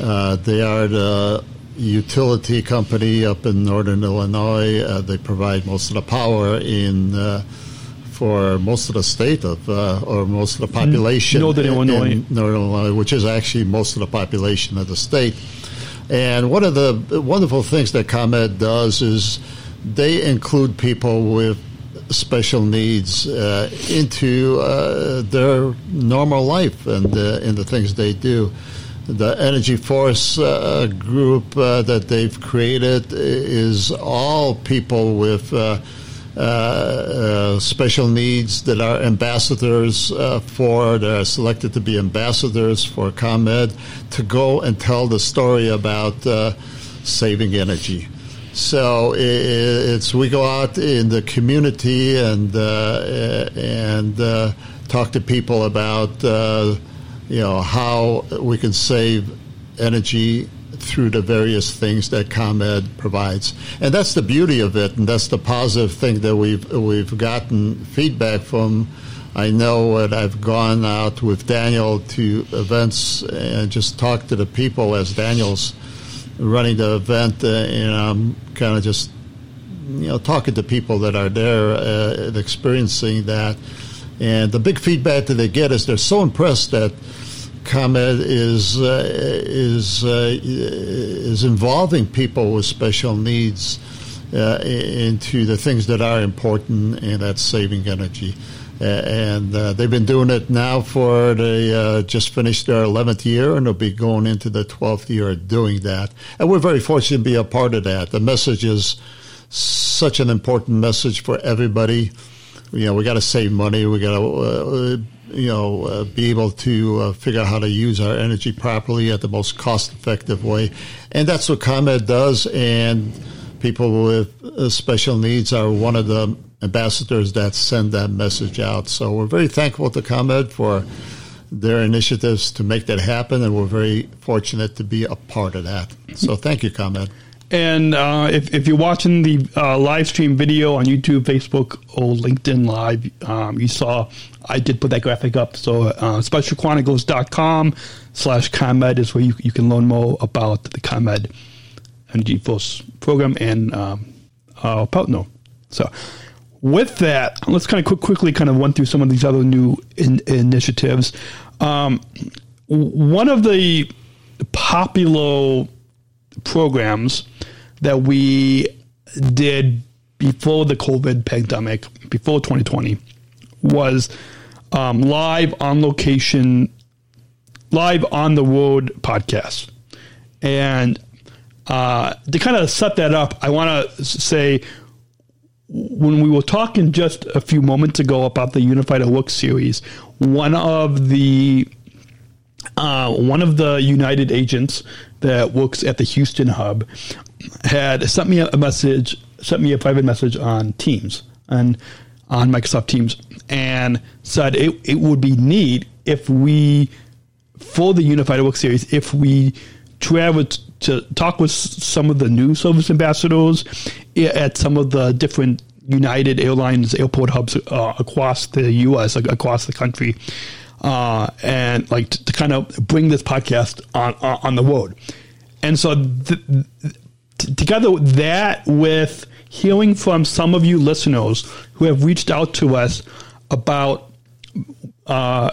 Uh, 0.00 0.36
they 0.36 0.62
are 0.62 0.86
the 0.86 1.44
utility 1.76 2.62
company 2.62 3.24
up 3.24 3.46
in 3.46 3.64
northern 3.64 4.04
Illinois. 4.04 4.80
Uh, 4.80 5.00
they 5.00 5.18
provide 5.18 5.66
most 5.66 5.90
of 5.90 5.94
the 5.94 6.02
power 6.02 6.58
in 6.58 7.14
uh, 7.14 7.42
for 8.14 8.58
most 8.58 8.88
of 8.88 8.94
the 8.94 9.02
state 9.02 9.44
of 9.44 9.68
uh, 9.68 10.00
or 10.06 10.24
most 10.24 10.54
of 10.54 10.60
the 10.60 10.72
population 10.72 11.40
Northern 11.40 11.66
in- 11.66 11.72
Illinois. 11.72 12.10
in 12.12 12.26
Northern 12.30 12.56
Illinois, 12.62 12.94
which 12.94 13.12
is 13.12 13.24
actually 13.24 13.64
most 13.64 13.96
of 13.96 14.00
the 14.00 14.06
population 14.06 14.78
of 14.78 14.86
the 14.86 14.96
state. 14.96 15.34
And 16.10 16.50
one 16.50 16.64
of 16.64 16.74
the 16.74 17.20
wonderful 17.20 17.62
things 17.62 17.92
that 17.92 18.08
ComEd 18.08 18.58
does 18.58 19.02
is 19.02 19.40
they 19.84 20.22
include 20.22 20.76
people 20.78 21.32
with 21.34 21.58
special 22.10 22.62
needs 22.62 23.26
uh, 23.26 23.70
into 23.90 24.60
uh, 24.60 25.22
their 25.22 25.74
normal 25.90 26.44
life 26.44 26.86
and 26.86 27.16
uh, 27.16 27.40
in 27.42 27.54
the 27.54 27.64
things 27.64 27.94
they 27.94 28.12
do. 28.12 28.52
The 29.06 29.36
Energy 29.38 29.76
Force 29.76 30.38
uh, 30.38 30.86
group 30.98 31.56
uh, 31.56 31.82
that 31.82 32.08
they've 32.08 32.38
created 32.40 33.12
is 33.12 33.90
all 33.90 34.54
people 34.54 35.16
with 35.16 35.52
uh, 35.52 35.78
uh, 36.36 36.40
uh, 36.40 37.60
special 37.60 38.08
needs 38.08 38.62
that 38.64 38.80
are 38.80 39.00
ambassadors 39.00 40.10
uh, 40.10 40.40
for, 40.40 40.98
that 40.98 41.20
are 41.20 41.24
selected 41.24 41.72
to 41.72 41.80
be 41.80 41.96
ambassadors 41.96 42.84
for 42.84 43.12
ComEd 43.12 43.72
to 44.10 44.22
go 44.24 44.60
and 44.60 44.80
tell 44.80 45.06
the 45.06 45.20
story 45.20 45.68
about 45.68 46.26
uh, 46.26 46.52
saving 47.04 47.54
energy. 47.54 48.08
So 48.52 49.14
it's 49.16 50.14
we 50.14 50.28
go 50.28 50.44
out 50.44 50.78
in 50.78 51.08
the 51.08 51.22
community 51.22 52.16
and 52.16 52.54
and 52.54 54.16
talk 54.88 55.10
to 55.12 55.20
people 55.20 55.64
about 55.64 56.22
you 57.28 57.40
know 57.40 57.60
how 57.60 58.24
we 58.40 58.58
can 58.58 58.72
save 58.72 59.28
energy 59.80 60.48
through 60.84 61.10
the 61.10 61.22
various 61.22 61.74
things 61.74 62.10
that 62.10 62.30
ComEd 62.30 62.98
provides, 62.98 63.54
and 63.80 63.92
that's 63.92 64.14
the 64.14 64.22
beauty 64.22 64.60
of 64.60 64.76
it, 64.76 64.96
and 64.96 65.08
that's 65.08 65.28
the 65.28 65.38
positive 65.38 65.92
thing 65.92 66.20
that 66.20 66.36
we've 66.36 66.70
we've 66.72 67.16
gotten 67.16 67.84
feedback 67.86 68.42
from. 68.42 68.88
I 69.36 69.50
know 69.50 69.98
that 69.98 70.12
I've 70.12 70.40
gone 70.40 70.84
out 70.84 71.20
with 71.20 71.48
Daniel 71.48 71.98
to 71.98 72.46
events 72.52 73.22
and 73.22 73.68
just 73.68 73.98
talked 73.98 74.28
to 74.28 74.36
the 74.36 74.46
people 74.46 74.94
as 74.94 75.12
Daniel's 75.12 75.74
running 76.38 76.76
the 76.76 76.96
event, 76.96 77.42
uh, 77.42 77.48
and 77.48 77.92
I'm 77.92 78.36
kind 78.54 78.76
of 78.76 78.84
just 78.84 79.10
you 79.88 80.08
know 80.08 80.18
talking 80.18 80.54
to 80.54 80.62
people 80.62 81.00
that 81.00 81.16
are 81.16 81.28
there 81.28 81.72
uh, 81.72 82.26
and 82.28 82.36
experiencing 82.36 83.24
that. 83.24 83.56
And 84.20 84.52
the 84.52 84.60
big 84.60 84.78
feedback 84.78 85.26
that 85.26 85.34
they 85.34 85.48
get 85.48 85.72
is 85.72 85.86
they're 85.86 85.96
so 85.96 86.22
impressed 86.22 86.70
that 86.70 86.92
ComEd 87.64 88.20
is 88.20 88.80
uh, 88.80 89.02
is 89.06 90.04
uh, 90.04 90.38
is 90.42 91.44
involving 91.44 92.06
people 92.06 92.52
with 92.52 92.64
special 92.64 93.16
needs 93.16 93.78
uh, 94.32 94.58
into 94.62 95.44
the 95.44 95.56
things 95.56 95.86
that 95.86 96.00
are 96.00 96.20
important, 96.20 97.02
and 97.02 97.20
that's 97.20 97.42
saving 97.42 97.86
energy. 97.86 98.34
And 98.80 99.54
uh, 99.54 99.72
they've 99.72 99.90
been 99.90 100.04
doing 100.04 100.30
it 100.30 100.50
now 100.50 100.80
for 100.80 101.34
they 101.34 101.72
uh, 101.72 102.02
just 102.02 102.30
finished 102.30 102.66
their 102.66 102.84
11th 102.84 103.24
year, 103.24 103.54
and 103.54 103.66
they'll 103.66 103.72
be 103.72 103.92
going 103.92 104.26
into 104.26 104.50
the 104.50 104.64
12th 104.64 105.08
year 105.08 105.34
doing 105.36 105.80
that. 105.80 106.10
And 106.38 106.50
we're 106.50 106.58
very 106.58 106.80
fortunate 106.80 107.18
to 107.18 107.24
be 107.24 107.36
a 107.36 107.44
part 107.44 107.74
of 107.74 107.84
that. 107.84 108.10
The 108.10 108.20
message 108.20 108.64
is 108.64 108.96
such 109.48 110.18
an 110.18 110.28
important 110.28 110.78
message 110.78 111.22
for 111.22 111.38
everybody. 111.38 112.10
You 112.74 112.86
know, 112.86 112.94
we 112.94 113.04
got 113.04 113.14
to 113.14 113.20
save 113.20 113.52
money. 113.52 113.86
We 113.86 114.00
got 114.00 114.18
to, 114.18 114.24
uh, 114.24 114.96
you 115.28 115.46
know, 115.46 115.84
uh, 115.84 116.04
be 116.04 116.30
able 116.30 116.50
to 116.50 117.00
uh, 117.00 117.12
figure 117.12 117.40
out 117.40 117.46
how 117.46 117.60
to 117.60 117.68
use 117.68 118.00
our 118.00 118.16
energy 118.16 118.52
properly 118.52 119.12
at 119.12 119.20
the 119.20 119.28
most 119.28 119.56
cost-effective 119.56 120.44
way, 120.44 120.70
and 121.12 121.28
that's 121.28 121.48
what 121.48 121.60
ComEd 121.60 122.06
does. 122.06 122.46
And 122.48 123.12
people 123.60 124.04
with 124.04 124.44
uh, 124.44 124.68
special 124.68 125.16
needs 125.16 125.52
are 125.52 125.70
one 125.70 125.94
of 125.94 126.08
the 126.08 126.36
ambassadors 126.62 127.32
that 127.34 127.54
send 127.54 127.92
that 127.92 128.10
message 128.10 128.58
out. 128.58 128.88
So 128.88 129.12
we're 129.12 129.26
very 129.26 129.48
thankful 129.48 129.90
to 129.90 130.02
ComEd 130.02 130.52
for 130.52 130.84
their 131.52 131.80
initiatives 131.80 132.50
to 132.52 132.64
make 132.64 132.86
that 132.86 132.98
happen, 132.98 133.42
and 133.42 133.54
we're 133.54 133.66
very 133.66 134.08
fortunate 134.20 134.74
to 134.76 134.84
be 134.84 135.04
a 135.04 135.14
part 135.14 135.54
of 135.54 135.64
that. 135.64 135.94
So 136.16 136.34
thank 136.34 136.62
you, 136.64 136.70
ComEd. 136.70 137.10
And 137.50 137.94
uh, 137.94 138.28
if, 138.32 138.52
if 138.54 138.66
you're 138.66 138.76
watching 138.76 139.22
the 139.22 139.46
uh, 139.56 139.78
live 139.78 140.08
stream 140.08 140.36
video 140.36 140.74
on 140.74 140.86
YouTube, 140.86 141.20
Facebook, 141.20 141.76
or 141.96 142.14
LinkedIn 142.14 142.66
Live, 142.66 143.10
um, 143.28 143.58
you 143.58 143.68
saw 143.68 144.08
I 144.46 144.58
did 144.58 144.80
put 144.80 144.90
that 144.90 145.02
graphic 145.02 145.36
up. 145.36 145.56
So 145.56 145.84
uh, 145.84 146.20
specialchronicles.com 146.20 147.74
slash 148.12 148.48
ComEd 148.50 148.98
is 148.98 149.14
where 149.14 149.24
you, 149.24 149.34
you 149.38 149.52
can 149.52 149.68
learn 149.68 149.86
more 149.86 150.16
about 150.20 150.64
the 150.64 150.80
ComEd 150.80 151.30
Energy 152.12 152.38
Force 152.38 152.82
program 153.00 153.36
and 153.40 153.74
um, 153.74 154.14
partner. 154.54 155.24
So 155.70 155.90
with 156.60 156.96
that, 156.98 157.46
let's 157.46 157.66
kind 157.66 157.78
of 157.78 157.86
quick, 157.86 158.00
quickly 158.00 158.32
kind 158.32 158.48
of 158.48 158.56
run 158.56 158.72
through 158.72 158.86
some 158.86 159.02
of 159.02 159.10
these 159.10 159.24
other 159.24 159.44
new 159.44 159.76
in, 159.96 160.20
initiatives. 160.26 161.12
Um, 161.60 162.00
one 162.68 163.28
of 163.28 163.42
the 163.42 163.90
popular 164.52 165.68
programs 166.42 167.28
that 167.82 168.02
we 168.02 168.68
did 169.32 169.82
before 170.18 170.64
the 170.64 170.76
COVID 170.76 171.24
pandemic, 171.24 171.86
before 172.10 172.40
2020, 172.40 172.98
was 173.62 174.08
um, 174.72 175.00
live 175.00 175.54
on 175.60 175.82
location, 175.82 176.72
live 177.70 178.04
on 178.12 178.34
the 178.34 178.44
road 178.44 178.92
podcast. 179.00 179.70
And 180.42 180.98
uh, 181.66 182.14
to 182.30 182.38
kind 182.38 182.56
of 182.56 182.70
set 182.70 182.96
that 182.96 183.14
up, 183.14 183.38
I 183.42 183.50
want 183.50 183.90
to 183.96 184.04
say 184.04 184.60
when 185.68 186.20
we 186.20 186.28
were 186.28 186.42
talking 186.42 186.92
just 186.92 187.24
a 187.26 187.40
few 187.40 187.62
moments 187.62 187.98
ago 187.98 188.24
about 188.24 188.52
the 188.52 188.60
Unified 188.60 189.04
Work 189.06 189.30
series, 189.30 189.80
one 190.18 190.54
of 190.54 191.08
the 191.08 191.66
uh, 192.76 193.12
one 193.12 193.42
of 193.42 193.56
the 193.56 193.76
United 193.76 194.32
agents 194.32 194.82
that 195.20 195.52
works 195.52 195.82
at 195.84 195.98
the 195.98 196.04
Houston 196.04 196.48
hub 196.48 196.84
had 197.64 198.08
sent 198.08 198.28
me 198.28 198.40
a 198.40 198.56
message, 198.56 199.16
sent 199.38 199.62
me 199.62 199.72
a 199.72 199.78
private 199.78 200.04
message 200.04 200.36
on 200.36 200.72
Teams 200.74 201.22
and 201.48 201.78
on 202.28 202.50
Microsoft 202.50 202.86
Teams, 202.86 203.16
and 203.48 204.00
said 204.22 204.56
it, 204.56 204.74
it 204.84 204.98
would 204.98 205.20
be 205.20 205.36
neat 205.36 205.86
if 206.06 206.28
we, 206.28 206.90
for 207.58 207.94
the 207.94 208.02
Unified 208.02 208.40
Work 208.42 208.56
series, 208.56 208.92
if 208.92 209.12
we 209.12 209.54
traveled 210.00 210.58
to 210.80 211.00
talk 211.14 211.40
with 211.40 211.50
some 211.50 212.10
of 212.10 212.18
the 212.18 212.28
new 212.28 212.54
service 212.54 212.90
ambassadors 212.90 213.64
at 214.16 214.56
some 214.56 214.76
of 214.76 214.90
the 214.90 215.12
different 215.12 215.62
United 215.86 216.40
Airlines 216.40 216.94
airport 216.94 217.30
hubs 217.30 217.56
uh, 217.56 217.94
across 217.98 218.46
the 218.46 218.70
U.S., 218.72 219.16
across 219.16 219.66
the 219.66 219.72
country, 219.72 220.16
uh, 220.80 221.28
and 221.42 221.90
like 221.90 222.10
to, 222.10 222.24
to, 222.24 222.32
kind 222.32 222.52
of 222.52 222.68
bring 222.86 223.08
this 223.08 223.22
podcast 223.22 223.80
on 223.94 224.14
on, 224.20 224.38
on 224.42 224.54
the 224.54 224.62
road. 224.62 224.94
And 225.62 225.78
so, 225.78 225.94
th- 225.94 226.40
together 227.56 227.90
that, 227.96 228.66
with 228.66 229.26
hearing 229.48 229.94
from 229.94 230.24
some 230.24 230.54
of 230.54 230.64
you 230.64 230.78
listeners 230.78 231.50
who 231.74 231.84
have 231.84 232.04
reached 232.04 232.30
out 232.30 232.54
to 232.54 232.76
us 232.76 233.02
about 233.50 234.12
uh, 235.06 235.50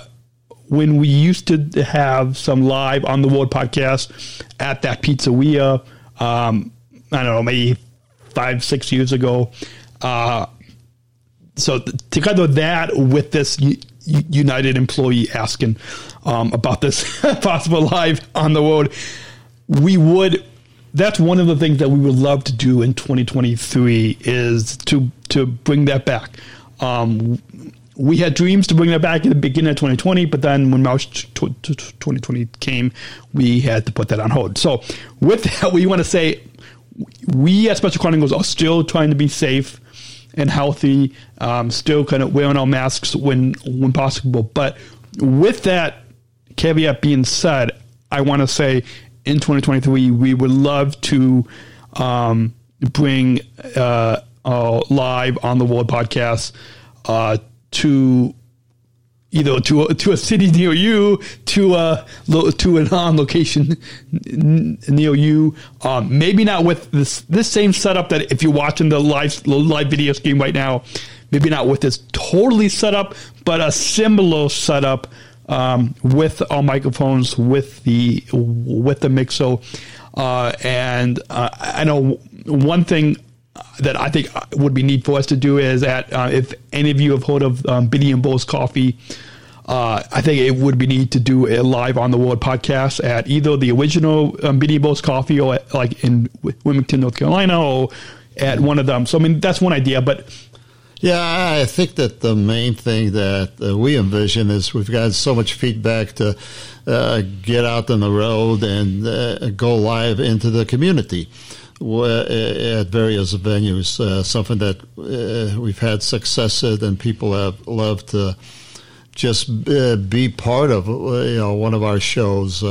when 0.69 0.97
we 0.97 1.07
used 1.07 1.47
to 1.47 1.83
have 1.83 2.37
some 2.37 2.63
live 2.63 3.03
on 3.05 3.21
the 3.21 3.29
road 3.29 3.51
podcast 3.51 4.41
at 4.59 4.81
that 4.83 5.01
pizzeria, 5.01 5.85
um, 6.21 6.71
I 7.11 7.23
don't 7.23 7.25
know, 7.25 7.43
maybe 7.43 7.77
five, 8.29 8.63
six 8.63 8.91
years 8.91 9.11
ago. 9.11 9.51
Uh, 10.01 10.45
so 11.57 11.79
th- 11.79 11.95
together 12.09 12.47
that 12.47 12.95
with 12.95 13.31
this 13.31 13.59
United 14.05 14.77
employee 14.77 15.29
asking 15.33 15.77
um, 16.25 16.53
about 16.53 16.81
this 16.81 17.19
possible 17.41 17.81
live 17.87 18.21
on 18.33 18.53
the 18.53 18.61
road, 18.61 18.93
we 19.67 19.97
would. 19.97 20.45
That's 20.93 21.19
one 21.19 21.39
of 21.39 21.47
the 21.47 21.55
things 21.55 21.79
that 21.79 21.89
we 21.89 21.99
would 21.99 22.15
love 22.15 22.43
to 22.45 22.53
do 22.53 22.81
in 22.81 22.93
2023 22.93 24.17
is 24.21 24.77
to 24.77 25.09
to 25.29 25.45
bring 25.45 25.85
that 25.85 26.05
back. 26.05 26.31
Um, 26.79 27.41
we 27.95 28.17
had 28.17 28.33
dreams 28.33 28.67
to 28.67 28.75
bring 28.75 28.89
that 28.89 29.01
back 29.01 29.25
at 29.25 29.29
the 29.29 29.35
beginning 29.35 29.69
of 29.69 29.75
2020, 29.75 30.25
but 30.25 30.41
then 30.41 30.71
when 30.71 30.81
March 30.81 31.31
2020 31.35 32.45
came, 32.59 32.91
we 33.33 33.59
had 33.59 33.85
to 33.85 33.91
put 33.91 34.07
that 34.09 34.19
on 34.19 34.31
hold. 34.31 34.57
So, 34.57 34.81
with 35.19 35.43
that, 35.43 35.71
we 35.71 35.85
want 35.85 35.99
to 35.99 36.03
say 36.03 36.41
we 37.27 37.69
at 37.69 37.77
Special 37.77 38.01
Chronicles 38.01 38.33
are 38.33 38.43
still 38.43 38.83
trying 38.83 39.09
to 39.09 39.15
be 39.15 39.27
safe 39.27 39.79
and 40.33 40.49
healthy, 40.49 41.13
um, 41.39 41.69
still 41.69 42.05
kind 42.05 42.23
of 42.23 42.33
wearing 42.33 42.57
our 42.57 42.65
masks 42.65 43.15
when 43.15 43.53
when 43.65 43.93
possible. 43.93 44.43
But 44.43 44.77
with 45.19 45.63
that 45.63 46.03
caveat 46.55 47.01
being 47.01 47.25
said, 47.25 47.71
I 48.11 48.21
want 48.21 48.41
to 48.41 48.47
say 48.47 48.83
in 49.25 49.35
2023 49.35 50.11
we 50.11 50.33
would 50.33 50.51
love 50.51 50.99
to 51.01 51.45
um, 51.93 52.53
bring 52.79 53.39
uh, 53.75 54.21
our 54.45 54.81
live 54.89 55.37
on 55.43 55.57
the 55.57 55.65
world 55.65 55.87
podcast 55.87 56.51
uh, 57.05 57.37
to 57.71 58.33
either 59.31 59.59
to 59.61 59.83
a, 59.83 59.93
to 59.93 60.11
a 60.11 60.17
city 60.17 60.51
near 60.51 60.73
you, 60.73 61.17
to 61.45 61.75
a 61.75 62.05
to 62.57 62.77
an 62.77 62.89
on 62.89 63.17
location 63.17 63.77
near 64.11 65.15
you. 65.15 65.55
Um, 65.81 66.17
maybe 66.17 66.43
not 66.43 66.63
with 66.63 66.91
this 66.91 67.21
this 67.21 67.49
same 67.49 67.73
setup 67.73 68.09
that 68.09 68.31
if 68.31 68.43
you're 68.43 68.51
watching 68.51 68.89
the 68.89 68.99
live 68.99 69.45
live 69.47 69.89
video 69.89 70.13
stream 70.13 70.39
right 70.39 70.53
now, 70.53 70.83
maybe 71.31 71.49
not 71.49 71.67
with 71.67 71.81
this 71.81 71.99
totally 72.11 72.69
set 72.69 72.93
up, 72.93 73.15
but 73.45 73.61
a 73.61 73.71
similar 73.71 74.49
setup 74.49 75.07
um, 75.49 75.95
with 76.03 76.41
our 76.51 76.63
microphones, 76.63 77.37
with 77.37 77.83
the 77.83 78.23
with 78.31 78.99
the 79.01 79.09
mixo. 79.09 79.63
Uh, 80.15 80.51
and 80.63 81.19
uh, 81.29 81.49
I 81.59 81.83
know 81.83 82.19
one 82.45 82.83
thing 82.83 83.17
that 83.79 83.99
I 83.99 84.09
think 84.09 84.29
would 84.55 84.73
be 84.73 84.83
neat 84.83 85.05
for 85.05 85.17
us 85.17 85.25
to 85.27 85.35
do 85.35 85.57
is 85.57 85.81
that 85.81 86.11
uh, 86.13 86.29
if 86.31 86.53
any 86.71 86.91
of 86.91 86.99
you 86.99 87.11
have 87.11 87.23
heard 87.23 87.41
of 87.41 87.65
um, 87.65 87.87
Bitty 87.87 88.11
and 88.11 88.21
Beau's 88.21 88.45
Coffee, 88.45 88.97
uh, 89.67 90.03
I 90.11 90.21
think 90.21 90.41
it 90.41 90.55
would 90.55 90.77
be 90.77 90.87
neat 90.87 91.11
to 91.11 91.19
do 91.19 91.47
a 91.47 91.61
live 91.61 91.97
on 91.97 92.11
the 92.11 92.17
world 92.17 92.41
podcast 92.41 93.03
at 93.03 93.27
either 93.27 93.57
the 93.57 93.71
original 93.71 94.37
um, 94.45 94.59
Bitty 94.59 94.75
and 94.75 94.83
Beau's 94.83 95.01
Coffee 95.01 95.39
or 95.39 95.55
at, 95.55 95.73
like 95.73 96.03
in 96.03 96.29
Wilmington, 96.63 97.01
North 97.01 97.15
Carolina, 97.15 97.61
or 97.61 97.89
at 98.37 98.59
one 98.59 98.79
of 98.79 98.85
them. 98.85 99.05
So 99.05 99.17
I 99.17 99.21
mean, 99.21 99.39
that's 99.39 99.61
one 99.61 99.73
idea, 99.73 100.01
but. 100.01 100.27
Yeah, 101.01 101.57
I 101.59 101.65
think 101.65 101.95
that 101.95 102.19
the 102.19 102.35
main 102.35 102.75
thing 102.75 103.13
that 103.13 103.53
uh, 103.59 103.75
we 103.75 103.97
envision 103.97 104.51
is 104.51 104.71
we've 104.71 104.91
got 104.91 105.13
so 105.13 105.33
much 105.33 105.55
feedback 105.55 106.13
to 106.13 106.37
uh, 106.85 107.23
get 107.41 107.65
out 107.65 107.89
on 107.89 108.01
the 108.01 108.11
road 108.11 108.61
and 108.63 109.07
uh, 109.07 109.49
go 109.49 109.77
live 109.77 110.19
into 110.19 110.51
the 110.51 110.63
community 110.63 111.27
uh, 111.81 112.19
at 112.81 112.89
various 112.89 113.33
venues. 113.33 113.99
Uh, 113.99 114.21
something 114.21 114.59
that 114.59 114.79
uh, 114.99 115.59
we've 115.59 115.79
had 115.79 116.03
success 116.03 116.63
at, 116.63 116.83
and 116.83 116.99
people 116.99 117.33
have 117.33 117.67
loved 117.67 118.09
to 118.09 118.37
just 119.15 119.65
be 120.07 120.29
part 120.29 120.69
of. 120.69 120.85
You 120.85 121.37
know, 121.37 121.53
one 121.55 121.73
of 121.73 121.81
our 121.81 121.99
shows, 121.99 122.63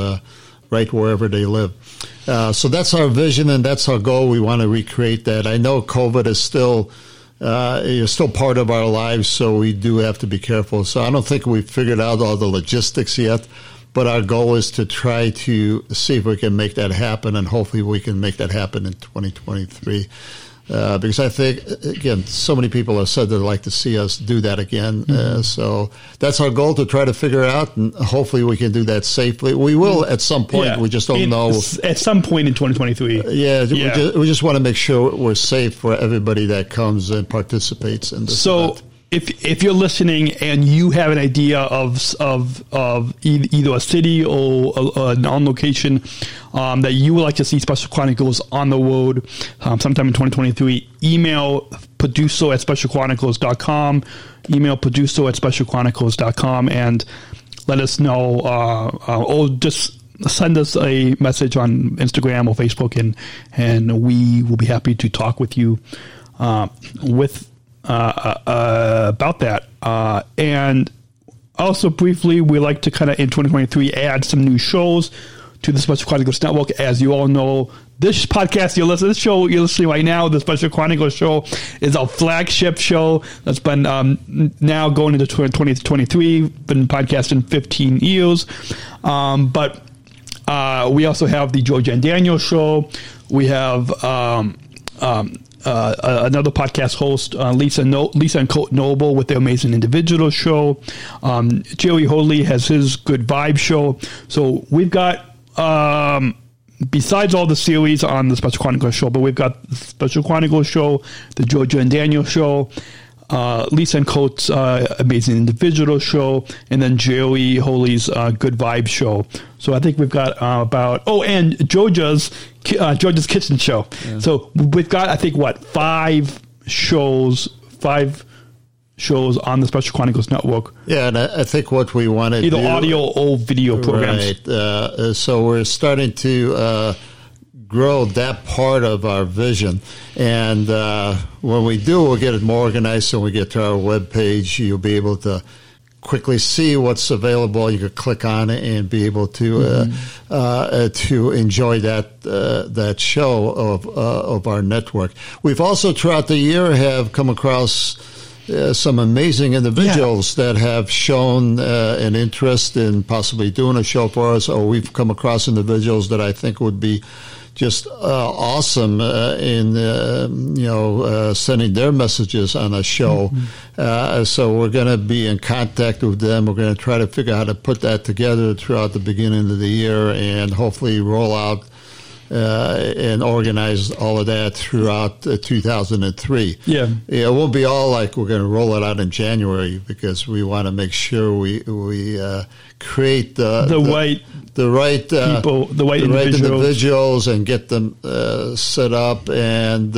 right 0.71 0.93
wherever 0.93 1.27
they 1.27 1.47
live. 1.47 1.73
so 2.55 2.69
that's 2.69 2.95
our 2.95 3.09
vision, 3.09 3.51
and 3.51 3.65
that's 3.65 3.89
our 3.89 3.99
goal. 3.99 4.29
We 4.29 4.39
want 4.39 4.63
to 4.63 4.69
recreate 4.69 5.25
that. 5.25 5.49
I 5.49 5.57
know 5.57 5.83
COVID 5.83 6.29
is 6.29 6.41
still 6.41 6.93
uh, 7.41 7.81
is 7.85 8.11
still 8.13 8.29
part 8.29 8.59
of 8.59 8.71
our 8.71 8.87
lives, 8.87 9.29
so 9.29 9.57
we 9.57 9.73
do 9.73 9.99
have 9.99 10.19
to 10.19 10.27
be 10.27 10.39
careful. 10.39 10.85
So 10.85 11.03
I 11.03 11.11
don't 11.11 11.27
think 11.27 11.47
we've 11.47 11.69
figured 11.69 12.01
out 12.01 12.21
all 12.21 12.37
the 12.37 12.47
logistics 12.47 13.17
yet, 13.19 13.47
but 13.93 14.07
our 14.07 14.23
goal 14.23 14.55
is 14.57 14.71
to 14.73 14.85
try 14.85 15.31
to 15.31 15.85
see 15.91 16.17
if 16.17 16.25
we 16.25 16.37
can 16.37 16.57
make 16.57 16.75
that 16.75 16.91
happen, 16.91 17.37
and 17.37 17.49
hopefully 17.49 17.83
we 17.83 18.01
can 18.01 18.21
make 18.21 18.37
that 18.37 18.51
happen 18.51 18.87
in 18.87 18.93
2023. 18.93 20.07
Uh, 20.71 20.99
because 20.99 21.19
I 21.19 21.29
think, 21.29 21.67
again, 21.85 22.25
so 22.27 22.55
many 22.55 22.69
people 22.69 22.99
have 22.99 23.09
said 23.09 23.29
they'd 23.29 23.39
like 23.39 23.63
to 23.63 23.71
see 23.71 23.99
us 23.99 24.17
do 24.17 24.41
that 24.43 24.61
again. 24.61 25.05
Mm-hmm. 25.05 25.39
Uh, 25.39 25.43
so 25.43 25.91
that's 26.21 26.41
our 26.41 26.51
goal 26.51 26.75
to 26.75 26.87
try 26.87 27.05
to 27.05 27.13
figure 27.13 27.43
out, 27.43 27.77
and 27.77 27.93
hopefully 27.95 28.45
we 28.45 28.57
can 28.57 28.71
do 28.71 28.85
that 28.85 29.05
safely. 29.05 29.55
We 29.55 29.75
will 29.75 30.07
at 30.07 30.21
some 30.21 30.47
point. 30.47 30.67
Yeah. 30.67 30.79
We 30.79 30.89
just 30.89 31.09
don't 31.09 31.21
in, 31.21 31.31
know. 31.31 31.49
At 31.83 31.99
some 31.99 32.23
point 32.23 32.47
in 32.47 32.55
2023. 32.55 33.21
Uh, 33.21 33.31
yeah, 33.31 33.63
yeah. 33.63 33.71
We, 33.71 33.91
just, 33.91 34.17
we, 34.19 34.27
just, 34.27 34.43
want 34.43 34.57
to 34.57 34.63
make 34.63 34.77
sure 34.77 35.15
we're 35.15 35.35
safe 35.35 35.75
for 35.75 35.97
everybody 35.97 36.47
that 36.47 36.71
comes 36.71 37.11
and 37.11 37.29
participates 37.29 38.13
in 38.13 38.27
this. 38.27 38.41
So. 38.41 38.71
Event 38.71 38.83
if 39.11 39.45
if 39.45 39.63
you're 39.63 39.73
listening 39.73 40.33
and 40.35 40.65
you 40.65 40.91
have 40.91 41.11
an 41.11 41.19
idea 41.19 41.61
of 41.61 42.15
of 42.21 42.63
of 42.73 43.13
either 43.23 43.75
a 43.75 43.81
city 43.81 44.25
or 44.25 44.73
a, 44.77 45.01
a 45.01 45.15
non 45.17 45.45
location 45.45 46.03
um, 46.53 46.83
that 46.83 46.93
you 46.93 47.15
would 47.15 47.23
like 47.23 47.37
to 47.37 47.45
see 47.45 47.59
Special 47.59 47.91
Chronicles 47.91 48.41
on 48.53 48.71
the 48.71 48.79
road 48.79 49.29
um, 49.61 49.79
sometime 49.81 50.09
in 50.09 50.13
2023, 50.13 50.89
email 51.03 51.63
producer 51.99 52.53
at 52.53 52.61
specialchronicles.com, 52.61 54.05
email 54.53 54.77
producer 54.77 55.29
at 55.29 55.35
specialchronicles.com, 55.35 56.69
and 56.69 57.05
let 57.67 57.81
us 57.81 58.01
know, 58.01 58.41
uh, 58.41 58.97
uh, 59.09 59.23
or 59.23 59.49
just 59.49 60.01
send 60.29 60.59
us 60.59 60.77
a 60.77 61.15
message 61.21 61.57
on 61.57 61.91
Instagram 61.97 62.49
or 62.49 62.55
Facebook, 62.55 62.99
and 62.99 63.17
and 63.57 64.03
we 64.03 64.43
will 64.43 64.57
be 64.57 64.67
happy 64.67 64.95
to 64.95 65.09
talk 65.09 65.41
with 65.41 65.57
you 65.57 65.79
uh, 66.39 66.69
with 67.03 67.49
uh, 67.85 68.35
uh, 68.47 69.07
about 69.09 69.39
that. 69.41 69.69
Uh, 69.83 70.23
and 70.37 70.91
also, 71.59 71.91
briefly, 71.91 72.41
we 72.41 72.59
like 72.59 72.83
to 72.83 72.91
kind 72.91 73.11
of 73.11 73.19
in 73.21 73.29
2023 73.29 73.93
add 73.93 74.25
some 74.25 74.43
new 74.45 74.59
shows 74.59 75.11
to 75.63 75.73
the 75.73 75.79
Special 75.79 76.09
Chronicles 76.09 76.43
Network. 76.43 76.71
As 76.73 77.01
you 77.01 77.13
all 77.13 77.29
know, 77.29 77.71
this 77.99 78.25
podcast 78.27 78.77
you're 78.77 78.87
listening, 78.87 79.11
this 79.11 79.19
show 79.19 79.47
you're 79.47 79.63
listening 79.63 79.89
right 79.89 80.05
now, 80.05 80.29
the 80.29 80.41
Special 80.41 80.71
Chronicles 80.71 81.15
show, 81.15 81.45
is 81.81 81.97
our 81.97 82.09
flagship 82.09 82.79
show 82.79 83.23
that's 83.45 83.59
been 83.59 83.87
um, 83.87 84.19
now 84.61 84.89
going 84.89 85.15
into 85.15 85.27
2023, 85.27 86.49
been 86.49 86.87
podcasting 86.87 87.47
15 87.49 87.99
years. 87.99 88.47
Um, 89.05 89.49
but 89.49 89.83
uh, 90.49 90.91
we 90.93 91.05
also 91.05 91.27
have 91.27 91.53
the 91.53 91.63
George 91.63 91.89
and 91.89 92.03
Daniel 92.03 92.39
show. 92.39 92.89
We 93.29 93.47
have 93.47 94.03
um, 94.03 94.59
um 95.01 95.35
uh, 95.65 95.95
another 96.25 96.51
podcast 96.51 96.95
host, 96.95 97.35
uh, 97.35 97.53
Lisa 97.53 97.85
no- 97.85 98.11
Lisa 98.15 98.39
and 98.39 98.49
Colt 98.49 98.73
Noble, 98.73 99.15
with 99.15 99.29
their 99.29 99.39
amazing 99.39 99.75
individual 99.75 100.31
show. 100.31 100.81
Um, 101.23 101.63
Jerry 101.65 102.05
Holy 102.05 102.43
has 102.45 102.67
his 102.67 102.97
Good 102.97 103.27
Vibe 103.27 103.59
show. 103.59 103.99
So 104.29 104.67
we've 104.71 104.91
got. 104.91 105.27
Um, 105.57 106.37
besides 106.91 107.35
all 107.35 107.47
the 107.47 107.57
series 107.57 108.03
on 108.05 108.29
the 108.29 108.37
Special 108.37 108.63
Chronicles 108.63 108.95
show, 108.95 109.11
but 109.11 109.21
we've 109.21 109.35
got 109.35 109.63
the 109.69 109.77
Special 109.77 110.23
Chronicles 110.23 110.67
show, 110.67 111.03
the 111.37 111.45
Georgia 111.45 111.79
and 111.79 111.91
Daniel 111.91 112.25
show, 112.25 112.71
uh, 113.31 113.67
Lisa 113.71 113.99
and 113.99 114.07
Colt's 114.07 114.51
uh, 114.51 114.95
amazing 114.99 115.37
individual 115.37 115.99
show, 115.99 116.45
and 116.71 116.83
then 116.83 116.97
Jerry 116.97 117.57
Holy's 117.57 118.09
uh, 118.09 118.31
Good 118.33 118.55
Vibe 118.55 118.89
show. 118.89 119.27
So 119.59 119.75
I 119.75 119.79
think 119.79 119.99
we've 119.99 120.09
got 120.09 120.41
uh, 120.43 120.63
about 120.63 121.03
oh, 121.07 121.23
and 121.23 121.69
Georgia's 121.69 122.31
uh, 122.79 122.95
Georgia's 122.95 123.27
Kitchen 123.27 123.57
show. 123.57 123.87
Yeah. 124.07 124.19
So 124.19 124.51
we've 124.55 124.89
got 124.89 125.09
I 125.09 125.17
think 125.17 125.37
what 125.37 125.65
five 125.65 126.41
shows, 126.67 127.49
five 127.69 128.25
shows 129.01 129.39
on 129.39 129.61
the 129.61 129.67
Special 129.67 129.97
Chronicles 129.97 130.31
Network. 130.31 130.75
Yeah, 130.87 131.09
and 131.09 131.19
I, 131.19 131.41
I 131.41 131.45
think 131.45 131.73
what 131.73 131.95
we 131.95 132.09
want 132.09 132.35
to 132.35 132.41
do. 132.41 132.47
either 132.49 132.63
do, 132.63 132.69
audio 132.69 132.99
or 132.99 133.37
video 133.37 133.81
programs. 133.83 134.27
Right. 134.27 134.49
Uh, 134.49 135.15
so 135.15 135.45
we're 135.45 135.65
starting 135.65 136.13
to 136.15 136.95
grow 137.71 138.05
that 138.05 138.45
part 138.45 138.83
of 138.83 139.05
our 139.05 139.25
vision. 139.25 139.81
And 140.17 140.69
uh, 140.69 141.15
when 141.41 141.65
we 141.65 141.79
do, 141.79 142.03
we'll 142.03 142.17
get 142.17 142.35
it 142.35 142.43
more 142.43 142.65
organized. 142.65 143.09
So 143.09 143.21
when 143.21 143.27
we 143.27 143.31
get 143.31 143.53
to 143.53 143.65
our 143.65 143.79
web 143.79 144.11
page, 144.11 144.59
you'll 144.59 144.79
be 144.79 144.97
able 144.97 145.17
to 145.19 145.43
quickly 146.01 146.39
see 146.39 146.77
what's 146.77 147.11
available. 147.11 147.71
You 147.71 147.79
could 147.79 147.95
click 147.95 148.25
on 148.25 148.51
it 148.51 148.65
and 148.65 148.91
be 148.91 149.05
able 149.05 149.29
to 149.29 149.61
uh, 149.61 149.85
mm-hmm. 149.85 150.33
uh, 150.33 150.37
uh, 150.37 150.89
to 150.93 151.31
enjoy 151.31 151.81
that 151.81 152.27
uh, 152.27 152.69
that 152.69 152.99
show 152.99 153.51
of 153.51 153.87
uh, 153.87 154.23
of 154.23 154.47
our 154.47 154.63
network. 154.63 155.13
We've 155.43 155.61
also 155.61 155.93
throughout 155.93 156.27
the 156.27 156.37
year 156.37 156.75
have 156.75 157.13
come 157.13 157.29
across. 157.29 157.97
Uh, 158.51 158.73
some 158.73 158.99
amazing 158.99 159.55
individuals 159.55 160.37
yeah. 160.37 160.47
that 160.47 160.57
have 160.57 160.91
shown 160.91 161.59
an 161.59 162.17
interest 162.17 162.77
in 162.77 163.03
possibly 163.03 163.51
doing 163.51 163.77
a 163.77 163.85
show 163.85 164.09
for 164.09 164.35
us, 164.35 164.49
or 164.49 164.67
we've 164.67 164.93
come 164.93 165.11
across 165.11 165.47
individuals 165.47 166.09
that 166.09 166.21
I 166.21 166.33
think 166.33 166.61
would 166.61 166.81
be 166.81 167.03
just 167.61 167.87
uh, 167.87 167.91
awesome 168.31 169.01
uh, 169.01 169.35
in 169.35 169.77
uh, 169.77 170.29
you 170.31 170.67
know 170.67 171.03
uh, 171.03 171.35
sending 171.35 171.73
their 171.73 171.93
messages 171.93 172.57
on 172.57 172.73
a 172.73 172.83
show. 172.83 173.29
Mm-hmm. 173.29 173.45
Uh, 173.77 174.25
so 174.25 174.57
we're 174.59 174.69
going 174.69 174.87
to 174.87 174.97
be 174.97 175.27
in 175.27 175.39
contact 175.39 176.03
with 176.03 176.21
them. 176.21 176.47
We're 176.47 176.55
going 176.55 176.75
to 176.75 176.81
try 176.81 176.99
to 176.99 177.07
figure 177.07 177.35
out 177.35 177.39
how 177.39 177.45
to 177.45 177.55
put 177.55 177.81
that 177.83 178.05
together 178.05 178.55
throughout 178.55 178.93
the 178.93 178.99
beginning 178.99 179.51
of 179.51 179.59
the 179.59 179.69
year, 179.69 180.11
and 180.11 180.53
hopefully 180.53 181.01
roll 181.01 181.35
out. 181.35 181.65
Uh, 182.31 182.95
and 182.97 183.25
organize 183.25 183.91
all 183.91 184.21
of 184.21 184.27
that 184.27 184.55
throughout 184.55 185.21
2003. 185.23 186.59
Yeah. 186.65 186.87
yeah, 187.09 187.27
it 187.27 187.33
won't 187.33 187.53
be 187.53 187.65
all 187.65 187.91
like 187.91 188.17
we're 188.17 188.29
going 188.29 188.41
to 188.41 188.47
roll 188.47 188.77
it 188.77 188.85
out 188.85 189.01
in 189.01 189.11
January 189.11 189.83
because 189.85 190.29
we 190.29 190.45
want 190.45 190.67
to 190.69 190.73
make 190.73 190.93
sure 190.93 191.35
we 191.35 191.61
we 191.67 192.21
create 192.79 193.35
the 193.35 193.67
the, 193.67 193.81
the 193.81 193.91
right 193.91 194.23
the 194.55 194.71
right 194.71 195.13
uh, 195.13 195.37
people, 195.37 195.67
the 195.67 195.85
right, 195.85 195.99
the 195.99 196.05
individuals. 196.05 196.15
right 196.15 196.45
individuals, 196.45 197.27
and 197.27 197.47
get 197.47 197.69
them 197.69 197.97
uh, 198.05 198.55
set 198.55 198.93
up 198.93 199.29
and. 199.29 199.97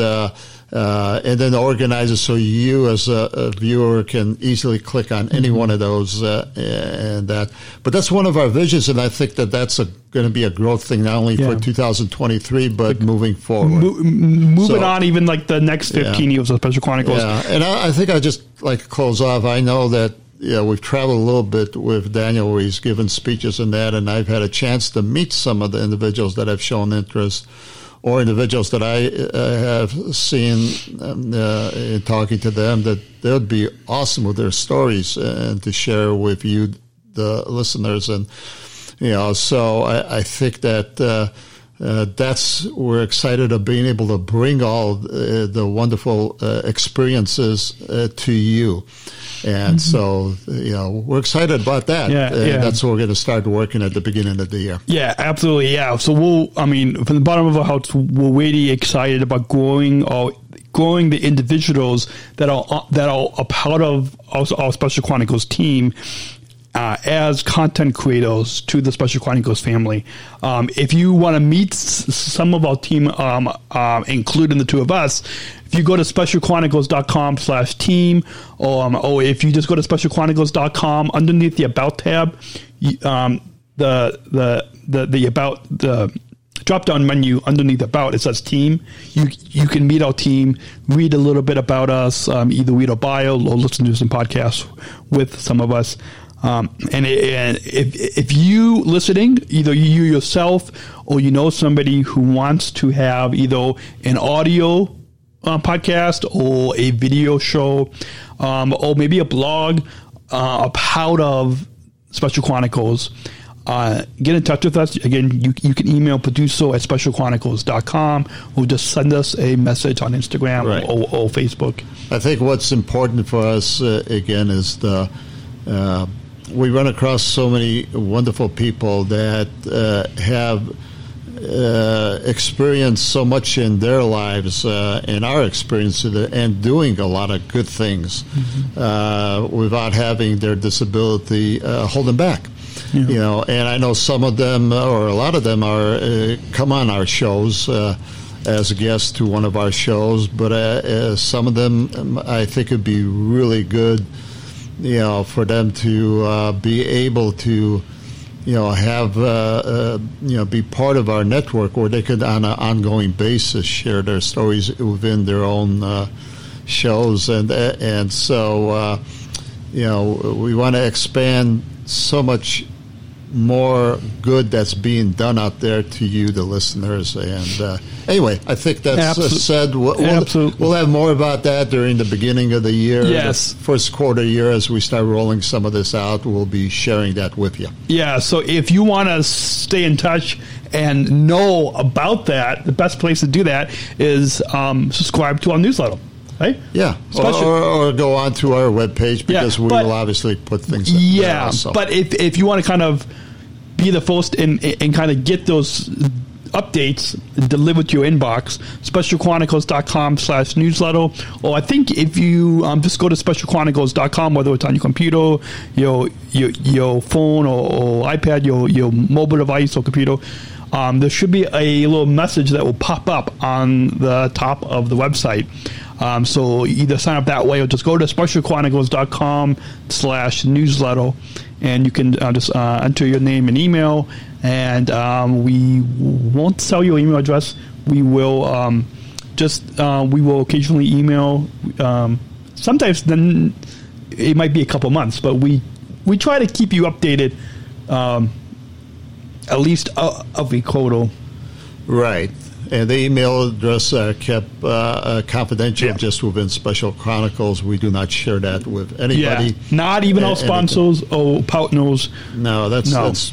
Uh, 0.72 1.20
and 1.22 1.38
then 1.38 1.54
organize 1.54 2.11
it 2.11 2.16
so 2.16 2.35
you 2.35 2.88
as 2.88 3.06
a, 3.06 3.28
a, 3.35 3.50
viewer 3.50 4.02
can 4.02 4.38
easily 4.40 4.78
click 4.78 5.12
on 5.12 5.28
any 5.28 5.48
mm-hmm. 5.48 5.58
one 5.58 5.70
of 5.70 5.78
those 5.78 6.22
uh, 6.22 6.50
and 6.56 7.28
that. 7.28 7.52
But 7.82 7.92
that's 7.92 8.11
one 8.11 8.24
of 8.24 8.38
our 8.38 8.48
visions, 8.48 8.88
and 8.88 8.98
I 8.98 9.11
think 9.11 9.35
that 9.35 9.50
that's 9.50 9.76
going 9.76 10.26
to 10.26 10.32
be 10.32 10.44
a 10.44 10.50
growth 10.50 10.82
thing 10.82 11.02
not 11.02 11.16
only 11.16 11.35
yeah. 11.35 11.50
for 11.50 11.61
2023 11.61 12.70
but 12.70 12.87
like, 12.87 13.00
moving 13.00 13.35
forward. 13.35 13.82
Mo- 13.82 14.02
moving 14.02 14.66
so, 14.66 14.82
on, 14.82 15.02
even 15.02 15.26
like 15.26 15.46
the 15.46 15.61
next 15.61 15.90
15 15.90 16.30
yeah. 16.30 16.37
years 16.37 16.48
of 16.48 16.56
Special 16.56 16.80
Chronicles. 16.80 17.18
Yeah, 17.18 17.42
and 17.48 17.62
I, 17.62 17.88
I 17.88 17.92
think 17.92 18.08
I 18.08 18.18
just 18.18 18.62
like 18.62 18.80
to 18.80 18.88
close 18.88 19.20
off. 19.20 19.44
I 19.44 19.61
know 19.61 19.88
that 19.88 20.14
yeah, 20.38 20.62
we've 20.62 20.80
traveled 20.80 21.18
a 21.18 21.22
little 21.22 21.42
bit 21.42 21.76
with 21.76 22.14
Daniel 22.14 22.50
where 22.50 22.62
he's 22.62 22.80
given 22.80 23.11
speeches 23.11 23.61
and 23.61 23.74
that, 23.74 23.92
and 23.92 24.08
I've 24.08 24.26
had 24.26 24.40
a 24.40 24.48
chance 24.48 24.88
to 24.90 25.02
meet 25.02 25.35
some 25.35 25.61
of 25.61 25.72
the 25.72 25.85
individuals 25.85 26.35
that 26.37 26.48
have 26.48 26.62
shown 26.62 26.94
interest 26.94 27.46
or 28.02 28.20
individuals 28.20 28.70
that 28.70 28.82
I 28.82 29.06
uh, 29.06 29.58
have 29.58 30.14
seen 30.14 31.00
um, 31.00 31.32
uh, 31.32 31.70
in 31.74 32.02
talking 32.02 32.38
to 32.40 32.50
them 32.50 32.82
that 32.82 33.00
they 33.22 33.30
would 33.30 33.48
be 33.48 33.68
awesome 33.86 34.24
with 34.24 34.36
their 34.36 34.50
stories 34.50 35.16
and 35.16 35.62
to 35.62 35.72
share 35.72 36.14
with 36.14 36.44
you, 36.44 36.72
the 37.14 37.48
listeners. 37.48 38.08
And, 38.08 38.26
you 38.98 39.10
know, 39.10 39.32
so 39.32 39.82
I, 39.82 40.18
I 40.18 40.22
think 40.22 40.60
that. 40.60 41.00
Uh, 41.00 41.32
uh, 41.80 42.06
that's 42.16 42.64
we're 42.66 43.02
excited 43.02 43.50
of 43.50 43.64
being 43.64 43.86
able 43.86 44.06
to 44.06 44.16
bring 44.16 44.62
all 44.62 45.04
uh, 45.04 45.46
the 45.46 45.66
wonderful 45.66 46.36
uh, 46.40 46.62
experiences 46.64 47.74
uh, 47.88 48.06
to 48.14 48.32
you, 48.32 48.84
and 49.44 49.81
so 49.81 50.35
you 50.46 50.72
know 50.72 50.90
we're 50.90 51.18
excited 51.18 51.61
about 51.61 51.87
that. 51.87 52.11
Mm-hmm. 52.11 52.35
Yeah, 52.35 52.40
and 52.40 52.48
yeah. 52.48 52.57
that's 52.59 52.83
what 52.83 52.90
we're 52.90 52.98
going 52.98 53.09
to 53.09 53.14
start 53.14 53.46
working 53.46 53.83
at 53.83 53.94
the 53.94 54.00
beginning 54.00 54.40
of 54.40 54.50
the 54.50 54.59
year. 54.59 54.81
Yeah, 54.87 55.14
absolutely. 55.18 55.72
Yeah. 55.72 55.96
So 55.96 56.12
we'll, 56.12 56.52
I 56.57 56.66
mean, 56.66 57.05
from 57.05 57.16
the 57.16 57.22
bottom 57.22 57.46
of 57.46 57.57
our 57.57 57.64
hearts, 57.64 57.94
we're 57.94 58.33
really 58.33 58.70
excited 58.70 59.22
about 59.22 59.48
growing 59.48 60.05
our 60.05 60.33
growing 60.72 61.11
the 61.11 61.22
individuals 61.22 62.09
that 62.37 62.48
are 62.48 62.87
that 62.90 63.09
are 63.09 63.28
a 63.38 63.44
part 63.44 63.83
of 63.83 64.16
our, 64.33 64.46
our 64.59 64.72
Special 64.72 65.02
Chronicles 65.02 65.44
team. 65.44 65.92
Uh, 66.74 66.96
as 67.04 67.42
content 67.42 67.94
creators 67.94 68.62
to 68.62 68.80
the 68.80 68.90
Special 68.90 69.20
Chronicles 69.20 69.61
family. 69.61 70.06
Um, 70.42 70.70
if 70.74 70.94
you 70.94 71.12
want 71.12 71.37
to 71.37 71.40
meet 71.40 71.74
s- 71.74 72.14
some 72.14 72.54
of 72.54 72.64
our 72.64 72.76
team, 72.76 73.08
um, 73.08 73.52
uh, 73.72 74.02
including 74.08 74.56
the 74.56 74.64
two 74.64 74.80
of 74.80 74.90
us, 74.90 75.22
if 75.66 75.74
you 75.74 75.82
go 75.82 75.96
to 75.96 76.02
specialchronicles.com 76.02 77.37
slash 77.37 77.74
team, 77.74 78.24
or, 78.56 78.85
um, 78.85 78.94
or 78.96 79.22
if 79.22 79.44
you 79.44 79.52
just 79.52 79.68
go 79.68 79.74
to 79.74 79.82
specialchronicles.com 79.82 81.11
underneath 81.12 81.58
the 81.58 81.64
About 81.64 81.98
tab, 81.98 82.38
um, 83.04 83.40
the, 83.76 84.18
the, 84.30 84.66
the, 84.88 85.04
the 85.06 85.26
About, 85.26 85.64
the 85.68 86.11
drop 86.64 86.85
down 86.85 87.04
menu 87.06 87.40
underneath 87.44 87.82
About, 87.82 88.14
it 88.14 88.20
says 88.20 88.40
Team. 88.40 88.80
You, 89.11 89.26
you 89.50 89.66
can 89.66 89.87
meet 89.87 90.00
our 90.00 90.12
team, 90.12 90.56
read 90.88 91.12
a 91.12 91.18
little 91.18 91.42
bit 91.42 91.58
about 91.58 91.90
us, 91.90 92.28
um, 92.28 92.52
either 92.52 92.72
read 92.72 92.88
a 92.88 92.96
bio 92.96 93.35
or 93.35 93.56
listen 93.56 93.85
to 93.87 93.96
some 93.96 94.08
podcasts 94.08 94.66
with 95.11 95.38
some 95.38 95.61
of 95.61 95.72
us. 95.72 95.96
Um, 96.42 96.74
and, 96.92 97.07
and 97.07 97.57
if, 97.59 97.94
if 98.18 98.33
you 98.33 98.78
listening, 98.83 99.38
either 99.48 99.72
you 99.72 100.02
yourself 100.02 100.70
or 101.07 101.20
you 101.20 101.31
know 101.31 101.50
somebody 101.50 102.00
who 102.02 102.20
wants 102.20 102.70
to 102.72 102.90
have 102.90 103.35
either 103.35 103.72
an 104.05 104.18
audio 104.18 104.83
uh, 105.44 105.59
podcast 105.59 106.24
or 106.35 106.76
a 106.76 106.90
video 106.92 107.38
show 107.38 107.90
um, 108.40 108.74
or 108.81 108.94
maybe 108.96 109.18
a 109.20 109.24
blog 109.24 109.81
uh, 110.33 110.62
a 110.66 110.70
part 110.70 111.20
of 111.20 111.68
Special 112.11 112.42
Chronicles, 112.42 113.11
uh, 113.66 114.05
get 114.22 114.35
in 114.35 114.42
touch 114.42 114.64
with 114.64 114.76
us. 114.76 114.96
Again, 114.96 115.31
you, 115.40 115.52
you 115.62 115.74
can 115.74 115.88
email 115.88 116.18
producer 116.18 116.74
at 116.74 116.81
specialchronicles.com 116.81 118.26
or 118.57 118.66
just 118.66 118.90
send 118.92 119.12
us 119.12 119.38
a 119.38 119.57
message 119.57 120.02
on 120.02 120.12
Instagram 120.12 120.64
Right. 120.66 120.85
or, 120.85 121.02
or 121.12 121.28
Facebook. 121.28 121.83
I 122.11 122.18
think 122.18 122.40
what's 122.40 122.72
important 122.72 123.28
for 123.28 123.46
us 123.46 123.81
uh, 123.81 124.02
again 124.09 124.50
is 124.50 124.78
the 124.78 125.09
uh, 125.66 126.07
we 126.52 126.70
run 126.70 126.86
across 126.86 127.22
so 127.22 127.48
many 127.50 127.86
wonderful 127.92 128.48
people 128.48 129.04
that 129.04 129.48
uh, 129.70 130.20
have 130.20 130.76
uh, 131.42 132.18
experienced 132.24 133.10
so 133.10 133.24
much 133.24 133.58
in 133.58 133.78
their 133.78 134.02
lives, 134.02 134.64
uh, 134.64 135.02
in 135.08 135.24
our 135.24 135.44
experience, 135.44 136.04
and 136.04 136.62
doing 136.62 136.98
a 137.00 137.06
lot 137.06 137.30
of 137.30 137.46
good 137.48 137.66
things 137.66 138.24
uh, 138.76 139.46
without 139.50 139.92
having 139.92 140.38
their 140.38 140.54
disability 140.54 141.60
uh, 141.62 141.86
hold 141.86 142.06
them 142.06 142.16
back. 142.16 142.48
You 142.92 143.18
know, 143.18 143.42
and 143.42 143.68
I 143.68 143.78
know 143.78 143.94
some 143.94 144.22
of 144.22 144.36
them, 144.36 144.70
uh, 144.70 144.86
or 144.86 145.08
a 145.08 145.14
lot 145.14 145.34
of 145.34 145.44
them, 145.44 145.62
are 145.62 145.94
uh, 145.94 146.36
come 146.52 146.72
on 146.72 146.90
our 146.90 147.06
shows. 147.06 147.68
Uh, 147.68 147.96
as 148.44 148.72
a 148.72 148.74
guest 148.74 149.16
to 149.16 149.24
one 149.24 149.44
of 149.44 149.56
our 149.56 149.70
shows, 149.70 150.26
but 150.26 150.50
uh, 150.50 150.56
uh, 150.56 151.16
some 151.16 151.46
of 151.46 151.54
them 151.54 151.88
um, 151.96 152.18
I 152.18 152.44
think 152.44 152.70
would 152.70 152.82
be 152.82 153.04
really 153.04 153.62
good, 153.62 154.04
you 154.82 154.98
know, 154.98 155.22
for 155.22 155.44
them 155.44 155.70
to 155.70 156.24
uh, 156.24 156.52
be 156.52 156.84
able 156.84 157.30
to, 157.32 157.80
you 158.44 158.52
know, 158.52 158.70
have, 158.70 159.16
uh, 159.16 159.62
uh, 159.64 159.98
you 160.22 160.36
know, 160.36 160.44
be 160.44 160.60
part 160.60 160.96
of 160.96 161.08
our 161.08 161.22
network 161.22 161.76
where 161.76 161.88
they 161.88 162.02
could 162.02 162.20
on 162.22 162.44
an 162.44 162.58
ongoing 162.58 163.12
basis 163.12 163.64
share 163.64 164.02
their 164.02 164.20
stories 164.20 164.76
within 164.78 165.24
their 165.24 165.44
own 165.44 165.84
uh, 165.84 166.06
shows. 166.66 167.28
And, 167.28 167.48
uh, 167.50 167.76
and 167.80 168.12
so, 168.12 168.98
you 169.72 169.84
know, 169.84 170.36
we 170.36 170.52
want 170.52 170.74
to 170.74 170.84
expand 170.84 171.62
so 171.86 172.20
much 172.20 172.66
more 173.32 173.98
good 174.20 174.50
that's 174.50 174.74
being 174.74 175.10
done 175.12 175.38
out 175.38 175.60
there 175.60 175.82
to 175.82 176.04
you, 176.04 176.28
the 176.28 176.42
listeners. 176.42 177.16
And 177.16 177.60
uh, 177.60 177.78
anyway, 178.06 178.40
I 178.46 178.54
think 178.54 178.82
that's 178.82 179.18
uh, 179.18 179.22
Absol- 179.22 179.38
said. 179.38 179.74
We'll, 179.74 179.96
we'll, 179.96 180.06
Absolutely. 180.06 180.58
we'll 180.58 180.72
have 180.74 180.88
more 180.88 181.12
about 181.12 181.42
that 181.44 181.70
during 181.70 181.96
the 181.96 182.04
beginning 182.04 182.52
of 182.52 182.62
the 182.62 182.72
year. 182.72 183.04
Yes. 183.04 183.52
The 183.52 183.64
first 183.64 183.92
quarter 183.92 184.22
year, 184.22 184.50
as 184.50 184.68
we 184.70 184.80
start 184.80 185.04
rolling 185.04 185.42
some 185.42 185.64
of 185.66 185.72
this 185.72 185.94
out, 185.94 186.24
we'll 186.24 186.46
be 186.46 186.68
sharing 186.68 187.14
that 187.14 187.36
with 187.36 187.58
you. 187.58 187.68
Yeah, 187.88 188.18
so 188.18 188.40
if 188.40 188.70
you 188.70 188.84
want 188.84 189.08
to 189.08 189.22
stay 189.22 189.84
in 189.84 189.96
touch 189.96 190.38
and 190.72 191.26
know 191.26 191.70
about 191.70 192.26
that, 192.26 192.64
the 192.64 192.72
best 192.72 192.98
place 192.98 193.20
to 193.20 193.26
do 193.26 193.44
that 193.44 193.70
is 193.98 194.42
um, 194.54 194.90
subscribe 194.90 195.40
to 195.42 195.52
our 195.52 195.58
newsletter. 195.58 195.98
Right? 196.42 196.59
Yeah. 196.72 196.96
Or, 197.16 197.33
or, 197.33 197.62
or 197.62 197.92
go 197.92 198.14
on 198.14 198.35
to 198.35 198.55
our 198.55 198.68
webpage 198.68 199.26
because 199.26 199.59
we 199.61 199.68
but- 199.68 199.85
will 199.85 199.92
obviously 199.92 200.35
put 200.37 200.61
things 200.62 200.92
there 200.92 201.00
Yeah, 201.00 201.44
also. 201.46 201.72
but 201.72 201.90
if 201.92 202.14
if 202.14 202.37
you 202.37 202.46
want 202.46 202.62
to 202.64 202.68
kind 202.68 202.83
of 202.83 203.07
be 203.76 203.90
the 203.90 204.00
first 204.00 204.35
and 204.35 204.62
and 204.83 204.92
kind 204.92 205.11
of 205.12 205.22
get 205.24 205.46
those 205.46 205.88
updates 206.52 207.18
delivered 207.48 207.88
to 207.88 207.96
your 207.96 208.05
inbox, 208.05 208.59
specialchronicles.com 208.83 210.18
slash 210.18 210.57
newsletter. 210.57 211.09
Or 211.42 211.57
I 211.57 211.61
think 211.62 211.90
if 211.92 212.16
you 212.18 212.62
um, 212.66 212.83
just 212.83 212.98
go 212.98 213.09
to 213.09 213.14
specialchronicles.com, 213.16 214.35
whether 214.35 214.52
it's 214.52 214.64
on 214.64 214.74
your 214.74 214.83
computer, 214.83 215.42
your 215.76 216.09
your, 216.33 216.50
your 216.50 217.00
phone 217.02 217.46
or, 217.46 217.72
or 217.72 218.05
iPad, 218.05 218.44
your, 218.44 218.68
your 218.68 218.92
mobile 218.92 219.38
device 219.38 219.76
or 219.76 219.83
computer, 219.83 220.16
um, 220.72 221.00
there 221.00 221.11
should 221.11 221.31
be 221.31 221.44
a 221.52 221.87
little 221.87 222.07
message 222.07 222.50
that 222.50 222.64
will 222.64 222.74
pop 222.74 223.09
up 223.09 223.33
on 223.42 223.88
the 223.98 224.31
top 224.35 224.62
of 224.64 224.88
the 224.88 224.96
website. 224.96 225.46
Um, 226.02 226.24
so 226.24 226.66
either 226.66 226.98
sign 226.98 227.16
up 227.16 227.26
that 227.26 227.46
way 227.46 227.60
or 227.60 227.68
just 227.68 227.84
go 227.84 227.96
to 227.96 228.06
specialchronicles.com 228.06 229.56
slash 229.88 230.44
newsletter 230.44 231.12
and 231.60 231.84
you 231.84 231.92
can 231.92 232.20
uh, 232.20 232.32
just 232.32 232.54
uh, 232.56 232.80
enter 232.82 233.06
your 233.06 233.20
name 233.20 233.46
and 233.46 233.56
email 233.56 234.08
and 234.42 234.90
um, 234.90 235.44
we 235.44 235.82
won't 236.00 236.60
sell 236.60 236.82
your 236.82 236.98
email 236.98 237.16
address. 237.18 237.54
We 237.86 238.02
will 238.02 238.44
um, 238.46 238.84
just, 239.36 239.78
uh, 239.78 240.04
we 240.08 240.20
will 240.20 240.40
occasionally 240.40 240.92
email. 240.92 241.46
Um, 241.78 242.18
sometimes 242.56 243.04
then 243.04 243.54
it 244.10 244.36
might 244.36 244.52
be 244.52 244.60
a 244.60 244.66
couple 244.66 244.90
months, 244.90 245.20
but 245.20 245.34
we, 245.34 245.62
we 246.04 246.18
try 246.18 246.40
to 246.40 246.46
keep 246.46 246.72
you 246.72 246.82
updated 246.82 247.36
um, 247.88 248.28
at 249.48 249.60
least 249.60 249.88
uh, 249.96 250.24
every 250.36 250.62
quarter. 250.62 251.08
Right. 251.86 252.32
And 252.72 252.88
the 252.88 252.96
email 252.96 253.48
address 253.48 253.92
are 253.92 254.14
kept 254.14 254.64
uh, 254.64 254.68
uh, 254.68 255.22
confidential 255.26 255.88
Yeah. 255.88 255.96
just 255.98 256.22
within 256.22 256.48
Special 256.48 256.92
Chronicles. 256.92 257.62
We 257.62 257.76
do 257.76 257.90
not 257.90 258.11
share 258.11 258.38
that 258.40 258.66
with 258.66 258.98
anybody. 258.98 259.48
Yeah, 259.48 259.52
not 259.70 260.04
even 260.04 260.24
A- 260.24 260.28
our 260.30 260.37
sponsors 260.37 261.02
or 261.11 261.42
partners. 261.42 262.08
No, 262.35 262.70
that's 262.70 262.90
No. 262.90 263.04
that's 263.04 263.30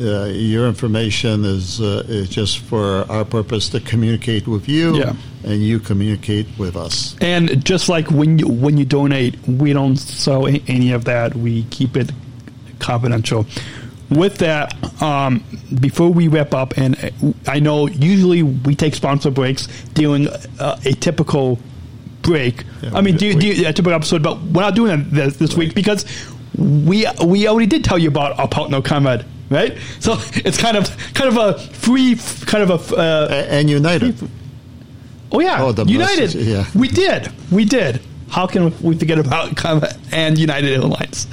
uh, 0.00 0.26
your 0.26 0.68
information 0.68 1.44
is 1.44 1.80
uh, 1.80 2.04
is 2.08 2.28
just 2.28 2.58
for 2.60 3.04
our 3.10 3.24
purpose 3.24 3.68
to 3.70 3.80
communicate 3.80 4.46
with 4.46 4.68
you, 4.68 4.96
Yeah. 4.96 5.14
and 5.42 5.60
you 5.60 5.80
communicate 5.80 6.46
with 6.56 6.76
us. 6.76 7.16
And 7.20 7.64
just 7.64 7.88
like 7.88 8.12
when 8.12 8.38
you 8.38 8.46
when 8.46 8.78
you 8.78 8.84
donate, 8.84 9.34
we 9.48 9.72
don't 9.72 9.96
sell 9.98 10.46
any 10.68 10.92
of 10.92 11.04
that. 11.06 11.34
We 11.34 11.64
keep 11.70 11.96
it 11.96 12.12
confidential. 12.78 13.44
With 14.14 14.38
that, 14.38 14.74
um, 15.02 15.44
before 15.80 16.10
we 16.10 16.28
wrap 16.28 16.54
up, 16.54 16.76
and 16.76 16.96
uh, 17.02 17.10
I 17.46 17.60
know 17.60 17.88
usually 17.88 18.42
we 18.42 18.74
take 18.74 18.94
sponsor 18.94 19.30
breaks 19.30 19.66
during 19.94 20.28
uh, 20.28 20.78
a 20.84 20.92
typical 20.92 21.58
break. 22.22 22.64
Yeah, 22.82 22.90
I 22.94 23.00
mean, 23.00 23.16
do, 23.16 23.32
do, 23.34 23.50
a 23.66 23.72
typical 23.72 23.92
episode, 23.94 24.22
but 24.22 24.40
we're 24.42 24.62
not 24.62 24.74
doing 24.74 25.08
that 25.10 25.10
this, 25.10 25.36
this 25.36 25.54
week 25.56 25.74
because 25.74 26.04
we 26.56 27.06
we 27.24 27.48
already 27.48 27.66
did 27.66 27.84
tell 27.84 27.98
you 27.98 28.08
about 28.08 28.38
our 28.38 28.48
partner, 28.48 28.80
ComEd, 28.82 29.24
right? 29.50 29.76
So 30.00 30.16
it's 30.34 30.58
kind 30.58 30.76
of 30.76 30.88
kind 31.14 31.28
of 31.28 31.36
a 31.36 31.58
free, 31.58 32.16
kind 32.46 32.70
of 32.70 32.92
a. 32.92 32.96
Uh, 32.96 33.46
and 33.48 33.70
United. 33.70 34.28
Oh 35.32 35.40
yeah, 35.40 35.62
Oh, 35.62 35.70
United. 35.84 36.20
message, 36.20 36.34
yeah. 36.46 36.66
We 36.74 36.88
did. 36.88 37.32
We 37.50 37.64
did. 37.64 38.02
How 38.32 38.46
can 38.46 38.72
we 38.80 38.96
forget 38.96 39.18
about 39.18 39.54
ComEd 39.56 39.94
and 40.10 40.38
United 40.38 40.70
Airlines? 40.70 41.26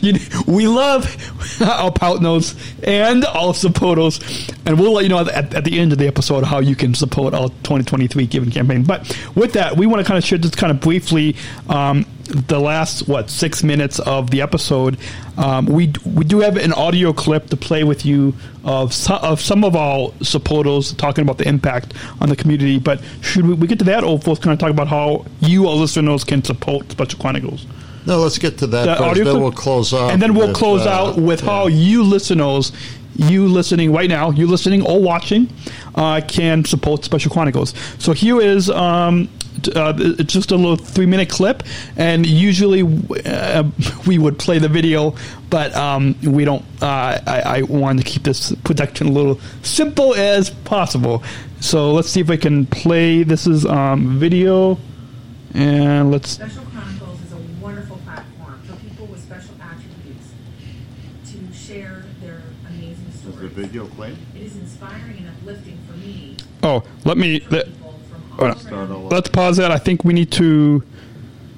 We 0.46 0.66
love 0.66 1.06
our 1.62 1.92
partners 1.92 2.54
and 2.82 3.24
our 3.24 3.54
supporters, 3.54 4.18
and 4.66 4.78
we'll 4.78 4.92
let 4.92 5.02
you 5.02 5.08
know 5.08 5.20
at, 5.20 5.54
at 5.54 5.64
the 5.64 5.78
end 5.78 5.92
of 5.92 5.98
the 5.98 6.06
episode 6.06 6.44
how 6.44 6.58
you 6.58 6.74
can 6.74 6.94
support 6.94 7.34
our 7.34 7.48
2023 7.48 8.26
Giving 8.26 8.50
campaign. 8.50 8.82
But 8.82 9.00
with 9.34 9.52
that, 9.52 9.76
we 9.76 9.86
want 9.86 10.00
to 10.00 10.06
kind 10.06 10.18
of 10.18 10.24
share 10.24 10.38
just 10.38 10.56
kind 10.56 10.70
of 10.70 10.80
briefly 10.80 11.36
um, 11.68 12.04
the 12.30 12.60
last 12.60 13.08
what 13.08 13.30
six 13.30 13.62
minutes 13.62 13.98
of 13.98 14.30
the 14.30 14.42
episode. 14.42 14.98
Um, 15.36 15.66
we 15.66 15.92
we 16.04 16.24
do 16.24 16.40
have 16.40 16.56
an 16.56 16.72
audio 16.72 17.12
clip 17.12 17.48
to 17.48 17.56
play 17.56 17.84
with 17.84 18.04
you 18.04 18.34
of 18.64 18.92
some, 18.92 19.18
of 19.22 19.40
some 19.40 19.64
of 19.64 19.76
our 19.76 20.12
supporters 20.22 20.92
talking 20.92 21.22
about 21.22 21.38
the 21.38 21.48
impact 21.48 21.94
on 22.20 22.28
the 22.28 22.36
community. 22.36 22.78
But 22.78 23.00
should 23.20 23.46
we, 23.46 23.54
we 23.54 23.66
get 23.66 23.78
to 23.80 23.84
that, 23.86 24.04
or 24.04 24.18
first 24.18 24.42
kind 24.42 24.52
of 24.52 24.58
talk 24.58 24.70
about 24.70 24.88
how 24.88 25.26
you, 25.40 25.68
our 25.68 25.74
listeners, 25.74 26.24
can 26.24 26.44
support 26.44 26.90
Special 26.90 27.18
Chronicles? 27.18 27.66
No, 28.06 28.18
let's 28.20 28.38
get 28.38 28.58
to 28.58 28.66
that 28.68 28.86
The 28.86 28.96
first. 28.96 29.02
audio 29.02 29.24
Then 29.24 29.32
clip? 29.32 29.42
we'll 29.42 29.52
close 29.52 29.92
out, 29.92 30.10
and 30.12 30.22
then 30.22 30.34
we'll 30.34 30.48
with, 30.48 30.56
close 30.56 30.86
uh, 30.86 30.90
out 30.90 31.16
with 31.18 31.42
yeah. 31.42 31.50
how 31.50 31.66
you 31.66 32.02
listeners 32.02 32.72
you 33.16 33.48
listening 33.48 33.92
right 33.92 34.08
now, 34.08 34.30
you 34.30 34.46
listening 34.46 34.82
or 34.82 35.00
watching, 35.02 35.52
uh, 35.94 36.20
can 36.26 36.64
support 36.64 37.04
Special 37.04 37.30
Chronicles. 37.30 37.74
So 37.98 38.12
here 38.12 38.40
is 38.40 38.70
um, 38.70 39.28
uh, 39.74 39.94
it's 39.98 40.32
just 40.32 40.50
a 40.50 40.56
little 40.56 40.76
three 40.76 41.06
minute 41.06 41.28
clip, 41.28 41.62
and 41.96 42.26
usually 42.26 42.82
uh, 43.26 43.64
we 44.06 44.18
would 44.18 44.38
play 44.38 44.58
the 44.58 44.68
video, 44.68 45.14
but 45.48 45.74
um, 45.74 46.16
we 46.22 46.44
don't. 46.44 46.64
Uh, 46.80 47.20
I, 47.26 47.42
I 47.44 47.62
wanted 47.62 48.04
to 48.04 48.10
keep 48.10 48.22
this 48.22 48.54
production 48.64 49.08
a 49.08 49.12
little 49.12 49.40
simple 49.62 50.14
as 50.14 50.50
possible. 50.50 51.22
So 51.60 51.92
let's 51.92 52.08
see 52.08 52.20
if 52.20 52.30
I 52.30 52.36
can 52.36 52.66
play. 52.66 53.22
This 53.22 53.46
is 53.46 53.66
um, 53.66 54.18
video, 54.18 54.78
and 55.54 56.10
let's. 56.10 56.30
Special 56.30 56.64
Chronicles 56.72 57.20
is 57.22 57.32
a 57.32 57.38
wonderful 57.60 57.98
platform 57.98 58.60
for 58.62 58.76
people 58.76 59.06
with 59.06 59.20
special 59.20 59.54
attributes 59.60 60.32
to 61.32 61.52
share 61.56 62.04
their 62.22 62.42
amazing 62.68 63.06
Is 63.08 63.22
the 63.22 63.32
stories. 63.32 63.52
video 63.52 63.86
playing? 63.88 64.16
It 64.34 64.42
is 64.42 64.56
inspiring 64.56 65.18
and 65.18 65.28
uplifting 65.28 65.78
for 65.86 65.96
me. 65.98 66.36
Oh, 66.62 66.82
let 67.04 67.18
me. 67.18 67.40
Let, 67.50 67.66
people 67.66 67.89
from 67.89 67.89
all 68.40 68.48
no. 68.48 68.54
Start 68.54 68.72
around. 68.72 68.92
all 68.92 69.08
let's 69.08 69.28
pause 69.28 69.56
that. 69.58 69.70
I 69.70 69.78
think 69.78 70.04
we 70.04 70.12
need 70.12 70.30
to. 70.32 70.82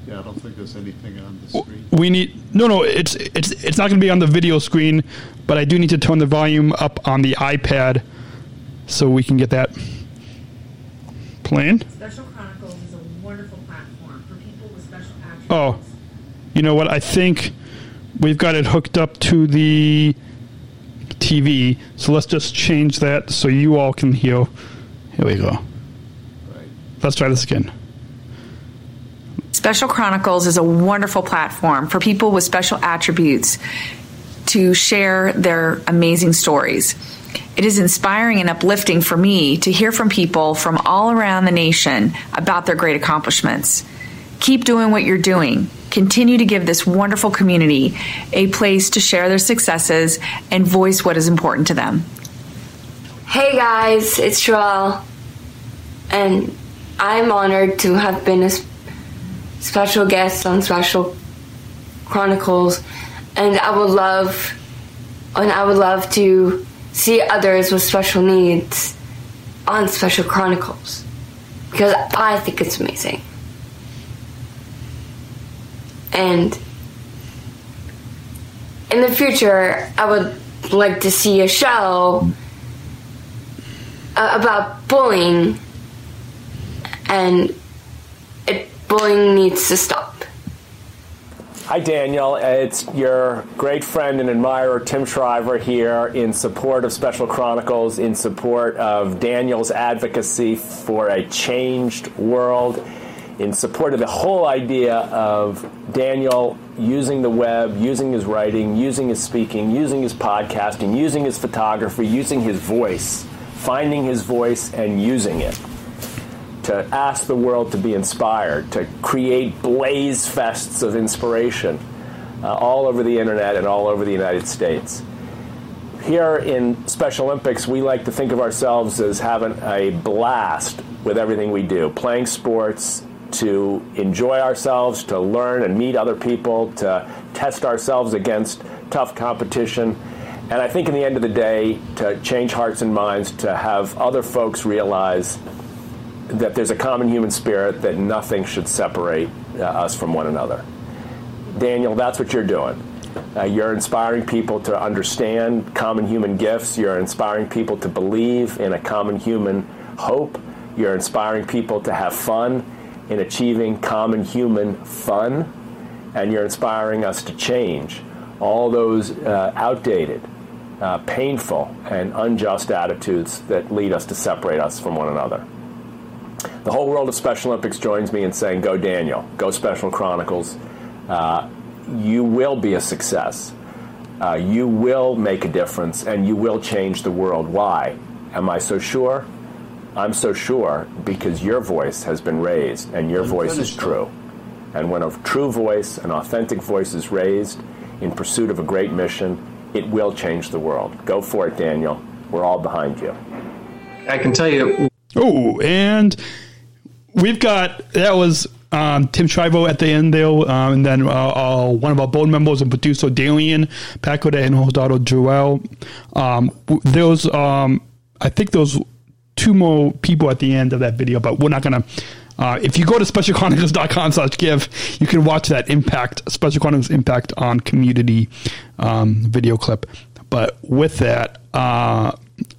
Yeah, 0.06 0.20
I 0.20 0.22
don't 0.22 0.40
think 0.40 0.56
there's 0.56 0.76
anything 0.76 1.18
on 1.20 1.40
the 1.40 1.60
screen. 1.60 1.86
We 1.90 2.10
need 2.10 2.54
no, 2.54 2.66
no. 2.66 2.82
It's 2.82 3.14
it's 3.14 3.50
it's 3.64 3.78
not 3.78 3.88
going 3.88 4.00
to 4.00 4.04
be 4.04 4.10
on 4.10 4.18
the 4.18 4.26
video 4.26 4.58
screen, 4.58 5.04
but 5.46 5.58
I 5.58 5.64
do 5.64 5.78
need 5.78 5.90
to 5.90 5.98
turn 5.98 6.18
the 6.18 6.26
volume 6.26 6.72
up 6.74 7.06
on 7.06 7.22
the 7.22 7.34
iPad 7.34 8.02
so 8.86 9.08
we 9.08 9.22
can 9.22 9.36
get 9.36 9.50
that 9.50 9.70
playing. 11.44 11.80
Special 11.88 12.24
Chronicles 12.24 12.74
is 12.74 12.94
a 12.94 12.98
wonderful 13.22 13.58
platform 13.66 14.24
for 14.28 14.34
people 14.34 14.68
with 14.74 14.84
special 14.84 15.12
attributes. 15.24 15.46
Oh, 15.50 15.78
you 16.54 16.62
know 16.62 16.74
what? 16.74 16.88
I 16.88 16.98
think 16.98 17.52
we've 18.20 18.38
got 18.38 18.54
it 18.54 18.66
hooked 18.66 18.98
up 18.98 19.18
to 19.20 19.46
the 19.46 20.14
TV. 21.20 21.78
So 21.96 22.12
let's 22.12 22.26
just 22.26 22.54
change 22.54 22.98
that 22.98 23.30
so 23.30 23.48
you 23.48 23.78
all 23.78 23.92
can 23.92 24.12
hear. 24.12 24.46
Here 25.16 25.26
we 25.26 25.36
go. 25.36 25.58
Right. 27.02 27.08
Let's 27.08 27.16
try 27.16 27.28
this 27.28 27.42
again. 27.42 27.72
Special 29.50 29.88
Chronicles 29.88 30.46
is 30.46 30.56
a 30.56 30.62
wonderful 30.62 31.22
platform 31.22 31.88
for 31.88 31.98
people 31.98 32.30
with 32.30 32.44
special 32.44 32.78
attributes 32.78 33.58
to 34.46 34.72
share 34.74 35.32
their 35.32 35.80
amazing 35.86 36.32
stories. 36.32 36.94
It 37.56 37.64
is 37.64 37.78
inspiring 37.78 38.40
and 38.40 38.48
uplifting 38.48 39.00
for 39.00 39.16
me 39.16 39.58
to 39.58 39.72
hear 39.72 39.92
from 39.92 40.08
people 40.08 40.54
from 40.54 40.78
all 40.78 41.10
around 41.10 41.44
the 41.44 41.50
nation 41.50 42.12
about 42.32 42.66
their 42.66 42.76
great 42.76 42.96
accomplishments. 42.96 43.84
Keep 44.40 44.64
doing 44.64 44.90
what 44.90 45.02
you're 45.02 45.18
doing. 45.18 45.68
Continue 45.90 46.38
to 46.38 46.44
give 46.44 46.66
this 46.66 46.86
wonderful 46.86 47.30
community 47.30 47.96
a 48.32 48.48
place 48.48 48.90
to 48.90 49.00
share 49.00 49.28
their 49.28 49.38
successes 49.38 50.18
and 50.50 50.66
voice 50.66 51.04
what 51.04 51.16
is 51.16 51.28
important 51.28 51.68
to 51.68 51.74
them. 51.74 52.04
Hey 53.26 53.56
guys, 53.56 54.18
it's 54.18 54.40
Joelle, 54.44 55.02
and 56.10 56.56
I'm 57.02 57.32
honored 57.32 57.80
to 57.80 57.94
have 57.94 58.24
been 58.24 58.44
a 58.44 58.50
special 59.58 60.06
guest 60.06 60.46
on 60.46 60.62
Special 60.62 61.16
Chronicles, 62.04 62.80
and 63.34 63.58
I 63.58 63.76
would 63.76 63.90
love, 63.90 64.54
and 65.34 65.50
I 65.50 65.64
would 65.64 65.78
love 65.78 66.08
to 66.12 66.64
see 66.92 67.20
others 67.20 67.72
with 67.72 67.82
special 67.82 68.22
needs 68.22 68.96
on 69.66 69.88
Special 69.88 70.22
Chronicles 70.22 71.04
because 71.72 71.92
I 71.92 72.38
think 72.38 72.60
it's 72.60 72.78
amazing. 72.78 73.20
And 76.12 76.56
in 78.92 79.00
the 79.00 79.10
future, 79.10 79.92
I 79.98 80.04
would 80.08 80.72
like 80.72 81.00
to 81.00 81.10
see 81.10 81.40
a 81.40 81.48
show 81.48 82.30
uh, 84.14 84.38
about 84.40 84.86
bullying, 84.86 85.58
and 87.12 87.54
it, 88.48 88.70
bullying 88.88 89.34
needs 89.34 89.68
to 89.68 89.76
stop. 89.76 90.24
Hi, 91.66 91.78
Daniel. 91.78 92.36
It's 92.36 92.86
your 92.94 93.44
great 93.58 93.84
friend 93.84 94.18
and 94.18 94.30
admirer, 94.30 94.80
Tim 94.80 95.04
Shriver, 95.04 95.58
here 95.58 96.06
in 96.06 96.32
support 96.32 96.86
of 96.86 96.92
Special 96.92 97.26
Chronicles, 97.26 97.98
in 97.98 98.14
support 98.14 98.76
of 98.76 99.20
Daniel's 99.20 99.70
advocacy 99.70 100.56
for 100.56 101.10
a 101.10 101.26
changed 101.28 102.08
world, 102.16 102.82
in 103.38 103.52
support 103.52 103.92
of 103.92 104.00
the 104.00 104.06
whole 104.06 104.46
idea 104.46 104.96
of 104.96 105.70
Daniel 105.92 106.56
using 106.78 107.20
the 107.20 107.30
web, 107.30 107.76
using 107.78 108.12
his 108.12 108.24
writing, 108.24 108.74
using 108.74 109.10
his 109.10 109.22
speaking, 109.22 109.70
using 109.70 110.02
his 110.02 110.14
podcasting, 110.14 110.96
using 110.96 111.26
his 111.26 111.38
photography, 111.38 112.06
using 112.06 112.40
his 112.40 112.58
voice, 112.58 113.26
finding 113.56 114.04
his 114.04 114.22
voice 114.22 114.72
and 114.72 115.02
using 115.02 115.42
it 115.42 115.58
to 116.64 116.86
ask 116.92 117.26
the 117.26 117.36
world 117.36 117.72
to 117.72 117.78
be 117.78 117.94
inspired, 117.94 118.70
to 118.72 118.86
create 119.00 119.60
blaze 119.62 120.26
fests 120.26 120.82
of 120.82 120.94
inspiration 120.94 121.78
uh, 122.42 122.54
all 122.54 122.86
over 122.86 123.02
the 123.02 123.18
internet 123.18 123.56
and 123.56 123.66
all 123.66 123.88
over 123.88 124.04
the 124.04 124.12
United 124.12 124.46
States. 124.46 125.02
Here 126.02 126.36
in 126.36 126.88
Special 126.88 127.26
Olympics, 127.26 127.66
we 127.66 127.80
like 127.80 128.04
to 128.06 128.12
think 128.12 128.32
of 128.32 128.40
ourselves 128.40 129.00
as 129.00 129.20
having 129.20 129.56
a 129.62 129.90
blast 129.90 130.82
with 131.04 131.16
everything 131.16 131.52
we 131.52 131.62
do, 131.62 131.90
playing 131.90 132.26
sports, 132.26 133.04
to 133.32 133.82
enjoy 133.94 134.38
ourselves, 134.38 135.04
to 135.04 135.18
learn 135.18 135.62
and 135.62 135.78
meet 135.78 135.96
other 135.96 136.14
people, 136.14 136.72
to 136.72 137.08
test 137.34 137.64
ourselves 137.64 138.14
against 138.14 138.62
tough 138.90 139.14
competition. 139.14 139.96
And 140.50 140.60
I 140.60 140.68
think 140.68 140.88
in 140.88 140.94
the 140.94 141.04
end 141.04 141.16
of 141.16 141.22
the 141.22 141.28
day, 141.28 141.78
to 141.96 142.20
change 142.20 142.52
hearts 142.52 142.82
and 142.82 142.92
minds, 142.92 143.30
to 143.38 143.56
have 143.56 143.96
other 143.96 144.22
folks 144.22 144.66
realize 144.66 145.38
that 146.32 146.54
there's 146.54 146.70
a 146.70 146.76
common 146.76 147.08
human 147.08 147.30
spirit 147.30 147.82
that 147.82 147.96
nothing 147.96 148.44
should 148.44 148.66
separate 148.66 149.28
uh, 149.56 149.62
us 149.62 149.94
from 149.94 150.14
one 150.14 150.26
another. 150.26 150.64
Daniel, 151.58 151.94
that's 151.94 152.18
what 152.18 152.32
you're 152.32 152.46
doing. 152.46 152.80
Uh, 153.36 153.44
you're 153.44 153.74
inspiring 153.74 154.24
people 154.24 154.60
to 154.60 154.80
understand 154.80 155.74
common 155.74 156.06
human 156.06 156.36
gifts. 156.36 156.78
You're 156.78 156.98
inspiring 156.98 157.48
people 157.48 157.76
to 157.78 157.88
believe 157.88 158.58
in 158.58 158.72
a 158.72 158.78
common 158.78 159.18
human 159.18 159.62
hope. 159.98 160.40
You're 160.76 160.94
inspiring 160.94 161.46
people 161.46 161.80
to 161.82 161.92
have 161.92 162.14
fun 162.14 162.64
in 163.10 163.20
achieving 163.20 163.78
common 163.80 164.24
human 164.24 164.82
fun. 164.84 165.52
And 166.14 166.32
you're 166.32 166.44
inspiring 166.44 167.04
us 167.04 167.22
to 167.24 167.34
change 167.36 168.02
all 168.40 168.70
those 168.70 169.10
uh, 169.10 169.52
outdated, 169.54 170.22
uh, 170.80 170.98
painful, 170.98 171.74
and 171.90 172.12
unjust 172.14 172.70
attitudes 172.70 173.40
that 173.42 173.70
lead 173.72 173.92
us 173.92 174.06
to 174.06 174.14
separate 174.14 174.60
us 174.60 174.80
from 174.80 174.96
one 174.96 175.08
another. 175.08 175.46
The 176.64 176.72
whole 176.72 176.88
world 176.88 177.08
of 177.08 177.14
Special 177.14 177.52
Olympics 177.52 177.78
joins 177.78 178.12
me 178.12 178.24
in 178.24 178.32
saying, 178.32 178.60
Go 178.60 178.76
Daniel, 178.76 179.28
go 179.36 179.50
Special 179.50 179.90
Chronicles. 179.90 180.56
Uh, 181.08 181.48
you 181.96 182.24
will 182.24 182.56
be 182.56 182.74
a 182.74 182.80
success. 182.80 183.52
Uh, 184.20 184.34
you 184.34 184.68
will 184.68 185.16
make 185.16 185.44
a 185.44 185.48
difference 185.48 186.06
and 186.06 186.26
you 186.26 186.36
will 186.36 186.60
change 186.60 187.02
the 187.02 187.10
world. 187.10 187.48
Why? 187.48 187.96
Am 188.32 188.48
I 188.48 188.58
so 188.58 188.78
sure? 188.78 189.24
I'm 189.96 190.12
so 190.12 190.32
sure 190.32 190.86
because 191.04 191.42
your 191.42 191.60
voice 191.60 192.04
has 192.04 192.20
been 192.20 192.40
raised 192.40 192.94
and 192.94 193.10
your 193.10 193.24
voice 193.24 193.58
is 193.58 193.74
true. 193.74 194.10
And 194.74 194.90
when 194.90 195.02
a 195.02 195.10
true 195.22 195.52
voice, 195.52 195.98
an 195.98 196.10
authentic 196.10 196.62
voice 196.62 196.94
is 196.94 197.10
raised 197.10 197.60
in 198.00 198.10
pursuit 198.10 198.48
of 198.48 198.58
a 198.58 198.62
great 198.62 198.90
mission, 198.90 199.38
it 199.74 199.86
will 199.88 200.12
change 200.12 200.50
the 200.50 200.58
world. 200.58 201.04
Go 201.04 201.20
for 201.20 201.46
it, 201.48 201.56
Daniel. 201.56 202.02
We're 202.30 202.44
all 202.44 202.58
behind 202.58 203.00
you. 203.00 203.14
I 204.08 204.18
can 204.18 204.32
tell 204.32 204.48
you 204.48 204.88
Oh, 205.16 205.60
and 205.60 206.16
we've 207.14 207.38
got 207.38 207.92
that 207.92 208.14
was 208.14 208.46
um, 208.72 209.08
Tim 209.08 209.26
Shriver 209.26 209.68
at 209.68 209.78
the 209.78 209.88
end 209.88 210.14
there, 210.14 210.26
um, 210.26 210.72
and 210.72 210.86
then 210.86 211.06
uh, 211.06 211.10
uh, 211.10 211.68
one 211.70 211.92
of 211.92 212.00
our 212.00 212.08
board 212.08 212.30
members 212.30 212.62
and 212.62 212.70
producer 212.70 213.08
Dalian 213.08 213.70
Pacoda 214.00 214.42
and 214.42 214.72
daughter 214.72 214.96
Joelle. 214.96 215.64
Um, 216.16 216.50
was, 216.66 217.26
um, 217.34 217.82
I 218.20 218.30
think, 218.30 218.54
was 218.54 218.80
two 219.36 219.54
more 219.54 219.92
people 219.92 220.30
at 220.30 220.38
the 220.38 220.54
end 220.54 220.72
of 220.72 220.80
that 220.80 220.94
video, 220.94 221.20
but 221.20 221.38
we're 221.38 221.50
not 221.50 221.62
gonna. 221.62 221.84
Uh, 222.38 222.58
if 222.62 222.78
you 222.78 222.84
go 222.86 222.98
to 222.98 223.04
specialchronicles.com 223.04 224.12
slash 224.12 224.38
give, 224.38 224.68
you 224.98 225.06
can 225.06 225.22
watch 225.22 225.48
that 225.48 225.68
impact, 225.68 226.22
Special 226.32 226.60
Chronicles 226.60 226.90
impact 226.90 227.32
on 227.36 227.60
community 227.60 228.28
um, 228.78 229.16
video 229.26 229.58
clip. 229.58 229.86
But 230.30 230.58
with 230.62 230.96
that, 230.98 231.42
uh, 231.52 232.12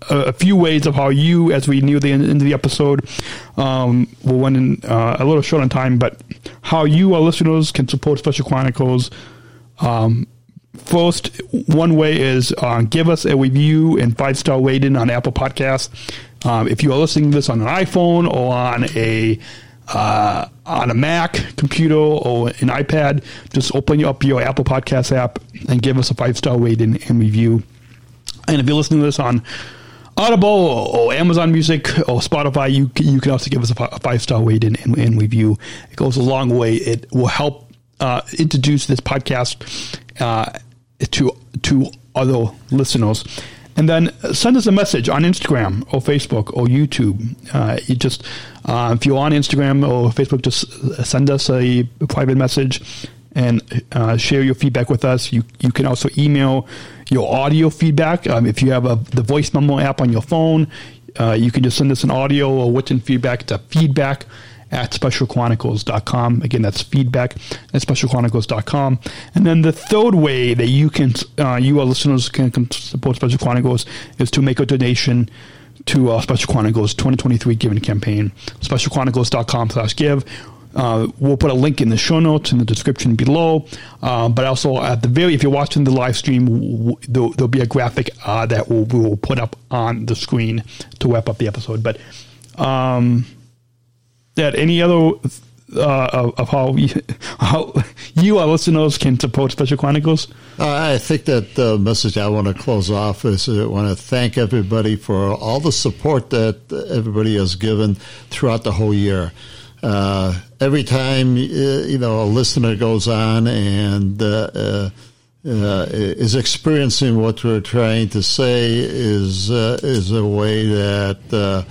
a, 0.09 0.17
a 0.17 0.33
few 0.33 0.55
ways 0.55 0.85
of 0.85 0.95
how 0.95 1.09
you, 1.09 1.51
as 1.51 1.67
we 1.67 1.81
near 1.81 1.99
the 1.99 2.11
end, 2.11 2.23
end 2.23 2.41
of 2.41 2.45
the 2.45 2.53
episode, 2.53 3.07
um, 3.57 4.07
in 4.25 4.81
uh, 4.85 5.17
a 5.19 5.25
little 5.25 5.41
short 5.41 5.61
on 5.61 5.69
time, 5.69 5.97
but 5.97 6.21
how 6.61 6.85
you, 6.85 7.13
our 7.13 7.21
listeners, 7.21 7.71
can 7.71 7.87
support 7.87 8.19
Special 8.19 8.45
Chronicles. 8.45 9.11
Um, 9.79 10.27
first, 10.75 11.41
one 11.67 11.95
way 11.95 12.19
is 12.19 12.53
uh, 12.59 12.81
give 12.81 13.09
us 13.09 13.25
a 13.25 13.35
review 13.35 13.97
and 13.97 14.17
five 14.17 14.37
star 14.37 14.61
rating 14.61 14.95
on 14.95 15.09
Apple 15.09 15.31
Podcasts. 15.31 15.89
Um, 16.45 16.67
if 16.67 16.83
you 16.83 16.91
are 16.91 16.97
listening 16.97 17.31
to 17.31 17.35
this 17.35 17.49
on 17.49 17.61
an 17.61 17.67
iPhone 17.67 18.29
or 18.31 18.53
on 18.53 18.85
a 18.95 19.39
uh, 19.87 20.47
on 20.65 20.89
a 20.89 20.93
Mac 20.93 21.33
computer 21.57 21.95
or 21.95 22.47
an 22.47 22.69
iPad, 22.69 23.23
just 23.51 23.73
open 23.75 24.03
up 24.05 24.23
your 24.23 24.41
Apple 24.41 24.63
Podcast 24.63 25.11
app 25.15 25.39
and 25.69 25.81
give 25.81 25.97
us 25.97 26.09
a 26.09 26.13
five 26.13 26.37
star 26.37 26.57
rating 26.57 27.01
and 27.03 27.19
review. 27.19 27.63
And 28.47 28.59
if 28.59 28.67
you're 28.67 28.75
listening 28.75 28.99
to 29.01 29.05
this 29.05 29.19
on 29.19 29.43
Audible 30.17 30.47
or, 30.47 31.13
Amazon 31.13 31.51
Music 31.51 31.87
or 32.07 32.19
Spotify, 32.19 32.71
you 32.71 32.91
you 32.99 33.19
can 33.19 33.31
also 33.31 33.49
give 33.49 33.61
us 33.63 33.71
a, 33.71 33.99
five 33.99 34.21
star 34.21 34.43
rating 34.43 34.75
and, 34.83 34.97
and, 34.97 35.19
review. 35.19 35.57
It 35.91 35.95
goes 35.95 36.17
a 36.17 36.21
long 36.21 36.49
way. 36.49 36.75
It 36.75 37.07
will 37.11 37.27
help 37.27 37.71
uh, 37.99 38.21
introduce 38.37 38.85
this 38.85 38.99
podcast 38.99 39.99
uh, 40.19 40.51
to 40.99 41.31
to 41.63 41.91
other 42.15 42.45
listeners. 42.71 43.23
And 43.75 43.89
then 43.89 44.11
send 44.33 44.55
us 44.55 44.67
a 44.67 44.71
message 44.71 45.09
on 45.09 45.23
Instagram 45.23 45.81
or 45.91 45.99
Facebook 45.99 46.55
or 46.55 46.67
YouTube. 46.67 47.35
Uh, 47.51 47.79
you 47.87 47.95
just 47.95 48.23
uh, 48.65 48.95
if 48.95 49.05
you're 49.05 49.17
on 49.17 49.31
Instagram 49.31 49.87
or 49.87 50.11
Facebook, 50.11 50.43
just 50.43 50.71
send 51.05 51.31
us 51.31 51.49
a 51.49 51.83
private 52.07 52.37
message 52.37 53.07
and 53.35 53.83
uh, 53.91 54.17
share 54.17 54.41
your 54.41 54.55
feedback 54.55 54.89
with 54.89 55.05
us. 55.05 55.31
You 55.31 55.43
you 55.59 55.71
can 55.71 55.85
also 55.85 56.09
email 56.17 56.67
your 57.09 57.33
audio 57.33 57.69
feedback. 57.69 58.27
Um, 58.27 58.45
if 58.45 58.61
you 58.61 58.71
have 58.71 58.85
a, 58.85 58.95
the 58.95 59.23
voice 59.23 59.53
memo 59.53 59.79
app 59.79 60.01
on 60.01 60.11
your 60.11 60.21
phone, 60.21 60.67
uh, 61.19 61.33
you 61.33 61.51
can 61.51 61.63
just 61.63 61.77
send 61.77 61.91
us 61.91 62.03
an 62.03 62.11
audio 62.11 62.49
or 62.51 62.71
written 62.71 62.99
feedback 62.99 63.43
to 63.43 63.57
feedback 63.57 64.25
at 64.73 64.91
specialchronicles.com. 64.91 66.41
Again, 66.41 66.63
that's 66.63 66.81
feedback 66.81 67.35
at 67.73 67.81
specialchronicles.com. 67.81 68.99
And 69.35 69.45
then 69.45 69.61
the 69.61 69.71
third 69.71 70.15
way 70.15 70.55
that 70.55 70.67
you 70.67 70.89
can, 70.89 71.13
uh, 71.37 71.57
you, 71.57 71.79
our 71.79 71.85
listeners, 71.85 72.27
can, 72.27 72.49
can, 72.49 72.69
support 72.71 73.15
Special 73.17 73.37
Chronicles 73.37 73.85
is 74.17 74.31
to 74.31 74.41
make 74.41 74.59
a 74.59 74.65
donation 74.65 75.29
to 75.85 76.11
uh, 76.11 76.21
Special 76.21 76.51
Chronicles 76.51 76.95
2023 76.95 77.55
Giving 77.55 77.79
Campaign. 77.79 78.31
Specialchronicles.com 78.61 79.69
slash 79.69 79.95
give 79.95 80.25
uh, 80.75 81.07
we'll 81.19 81.37
put 81.37 81.51
a 81.51 81.53
link 81.53 81.81
in 81.81 81.89
the 81.89 81.97
show 81.97 82.19
notes 82.19 82.51
in 82.51 82.57
the 82.57 82.65
description 82.65 83.15
below. 83.15 83.65
Uh, 84.01 84.29
but 84.29 84.45
also 84.45 84.81
at 84.81 85.01
the 85.01 85.07
very, 85.07 85.33
if 85.33 85.43
you're 85.43 85.51
watching 85.51 85.83
the 85.83 85.91
live 85.91 86.17
stream, 86.17 86.45
w- 86.45 86.97
there'll, 87.07 87.29
there'll, 87.31 87.47
be 87.47 87.61
a 87.61 87.65
graphic 87.65 88.09
uh, 88.25 88.45
that 88.45 88.67
we'll, 88.69 88.85
we 88.85 88.99
will 88.99 89.17
put 89.17 89.39
up 89.39 89.55
on 89.71 90.05
the 90.05 90.15
screen 90.15 90.63
to 90.99 91.11
wrap 91.11 91.29
up 91.29 91.37
the 91.37 91.47
episode. 91.47 91.83
But 91.83 91.97
um, 92.57 93.25
that 94.35 94.55
any 94.55 94.81
other 94.81 95.11
uh, 95.75 96.09
of, 96.13 96.39
of, 96.39 96.49
how, 96.49 96.75
how 97.39 97.73
you, 98.15 98.37
our 98.37 98.47
listeners, 98.47 98.97
can 98.97 99.19
support 99.19 99.51
Special 99.51 99.77
Chronicles? 99.77 100.27
Uh, 100.59 100.93
I 100.93 100.97
think 100.97 101.25
that 101.25 101.55
the 101.55 101.77
message 101.77 102.17
I 102.17 102.27
want 102.27 102.47
to 102.47 102.53
close 102.53 102.91
off 102.91 103.25
is 103.25 103.47
I 103.49 103.65
want 103.65 103.95
to 103.95 104.01
thank 104.01 104.37
everybody 104.37 104.95
for 104.95 105.33
all 105.33 105.59
the 105.59 105.71
support 105.71 106.29
that 106.31 106.59
everybody 106.91 107.35
has 107.37 107.55
given 107.55 107.95
throughout 108.29 108.63
the 108.63 108.71
whole 108.71 108.93
year. 108.93 109.31
Uh, 109.83 110.33
every 110.61 110.83
time 110.83 111.35
uh, 111.35 111.37
you 111.37 111.97
know 111.97 112.23
a 112.23 112.23
listener 112.23 112.73
goes 112.73 113.09
on 113.09 113.47
and 113.47 114.21
uh, 114.21 114.49
uh, 114.55 114.89
uh, 115.45 115.85
is 115.91 116.35
experiencing 116.35 117.21
what 117.21 117.43
we're 117.43 117.59
trying 117.59 118.07
to 118.07 118.23
say 118.23 118.75
is 118.75 119.49
is 119.49 120.09
a 120.13 120.25
way 120.25 120.67
that 120.67 121.65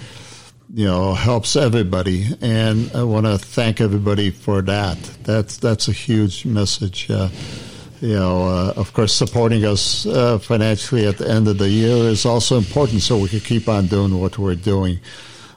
you 0.74 0.84
know 0.84 1.14
helps 1.14 1.56
everybody, 1.56 2.26
and 2.42 2.90
I 2.94 3.02
want 3.04 3.24
to 3.24 3.38
thank 3.38 3.80
everybody 3.80 4.30
for 4.30 4.60
that. 4.60 4.98
That's 5.24 5.56
that's 5.56 5.88
a 5.88 5.92
huge 5.92 6.44
message. 6.44 7.08
you 7.08 8.14
know, 8.14 8.46
uh, 8.46 8.74
of 8.76 8.92
course, 8.92 9.14
supporting 9.14 9.64
us 9.64 10.04
uh, 10.04 10.38
financially 10.38 11.06
at 11.06 11.16
the 11.16 11.30
end 11.30 11.48
of 11.48 11.56
the 11.56 11.70
year 11.70 12.10
is 12.10 12.26
also 12.26 12.58
important 12.58 13.00
so 13.00 13.16
we 13.16 13.28
can 13.28 13.40
keep 13.40 13.68
on 13.68 13.86
doing 13.86 14.20
what 14.20 14.36
we're 14.36 14.54
doing. 14.54 15.00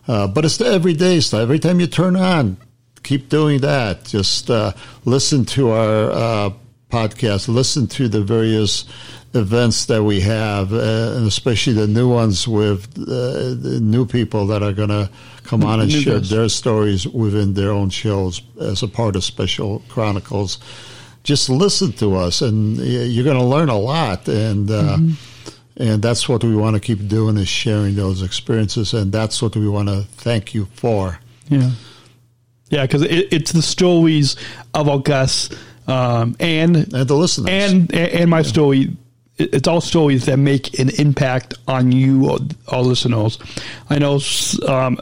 Uh, 0.07 0.27
but 0.27 0.45
it's 0.45 0.57
the 0.57 0.65
everyday 0.65 1.19
stuff. 1.19 1.41
Every 1.41 1.59
time 1.59 1.79
you 1.79 1.87
turn 1.87 2.15
on, 2.15 2.57
keep 3.03 3.29
doing 3.29 3.61
that. 3.61 4.05
Just 4.05 4.49
uh, 4.49 4.73
listen 5.05 5.45
to 5.45 5.71
our 5.71 6.11
uh, 6.11 6.49
podcast, 6.89 7.47
listen 7.47 7.87
to 7.87 8.07
the 8.07 8.21
various 8.21 8.85
events 9.33 9.85
that 9.87 10.03
we 10.03 10.21
have, 10.21 10.73
uh, 10.73 11.13
and 11.15 11.27
especially 11.27 11.73
the 11.73 11.87
new 11.87 12.09
ones 12.09 12.47
with 12.47 12.87
uh, 12.97 13.53
the 13.55 13.79
new 13.81 14.05
people 14.05 14.47
that 14.47 14.63
are 14.63 14.73
going 14.73 14.89
to 14.89 15.09
come 15.43 15.63
on 15.63 15.81
and 15.81 15.91
share 15.91 16.19
their 16.19 16.49
stories 16.49 17.05
within 17.07 17.53
their 17.53 17.71
own 17.71 17.89
shows 17.89 18.41
as 18.59 18.81
a 18.81 18.87
part 18.87 19.15
of 19.15 19.23
Special 19.23 19.83
Chronicles. 19.89 20.57
Just 21.23 21.49
listen 21.49 21.91
to 21.93 22.15
us, 22.15 22.41
and 22.41 22.77
you're 22.77 23.23
going 23.23 23.37
to 23.37 23.43
learn 23.43 23.69
a 23.69 23.77
lot. 23.77 24.27
And 24.27 24.69
uh, 24.69 24.97
mm-hmm. 24.97 25.34
And 25.77 26.01
that's 26.01 26.29
what 26.29 26.43
we 26.43 26.55
want 26.55 26.75
to 26.75 26.79
keep 26.79 27.07
doing 27.07 27.37
is 27.37 27.47
sharing 27.47 27.95
those 27.95 28.21
experiences, 28.21 28.93
and 28.93 29.11
that's 29.11 29.41
what 29.41 29.55
we 29.55 29.67
want 29.67 29.89
to 29.89 30.03
thank 30.03 30.53
you 30.53 30.65
for. 30.73 31.19
Yeah. 31.49 31.71
Yeah, 32.69 32.83
because 32.83 33.03
it, 33.03 33.31
it's 33.31 33.51
the 33.51 33.61
stories 33.61 34.35
of 34.73 34.89
our 34.89 34.99
guests 34.99 35.55
um, 35.87 36.35
and 36.39 36.75
and 36.93 37.07
the 37.07 37.15
listeners 37.15 37.49
and 37.49 37.93
and 37.93 38.29
my 38.29 38.39
yeah. 38.39 38.43
story. 38.43 38.97
It's 39.37 39.67
all 39.67 39.81
stories 39.81 40.25
that 40.25 40.37
make 40.37 40.79
an 40.79 40.89
impact 40.97 41.55
on 41.67 41.91
you, 41.91 42.37
our 42.69 42.81
listeners. 42.81 43.37
I 43.89 43.99
know 43.99 44.21
um, 44.65 44.97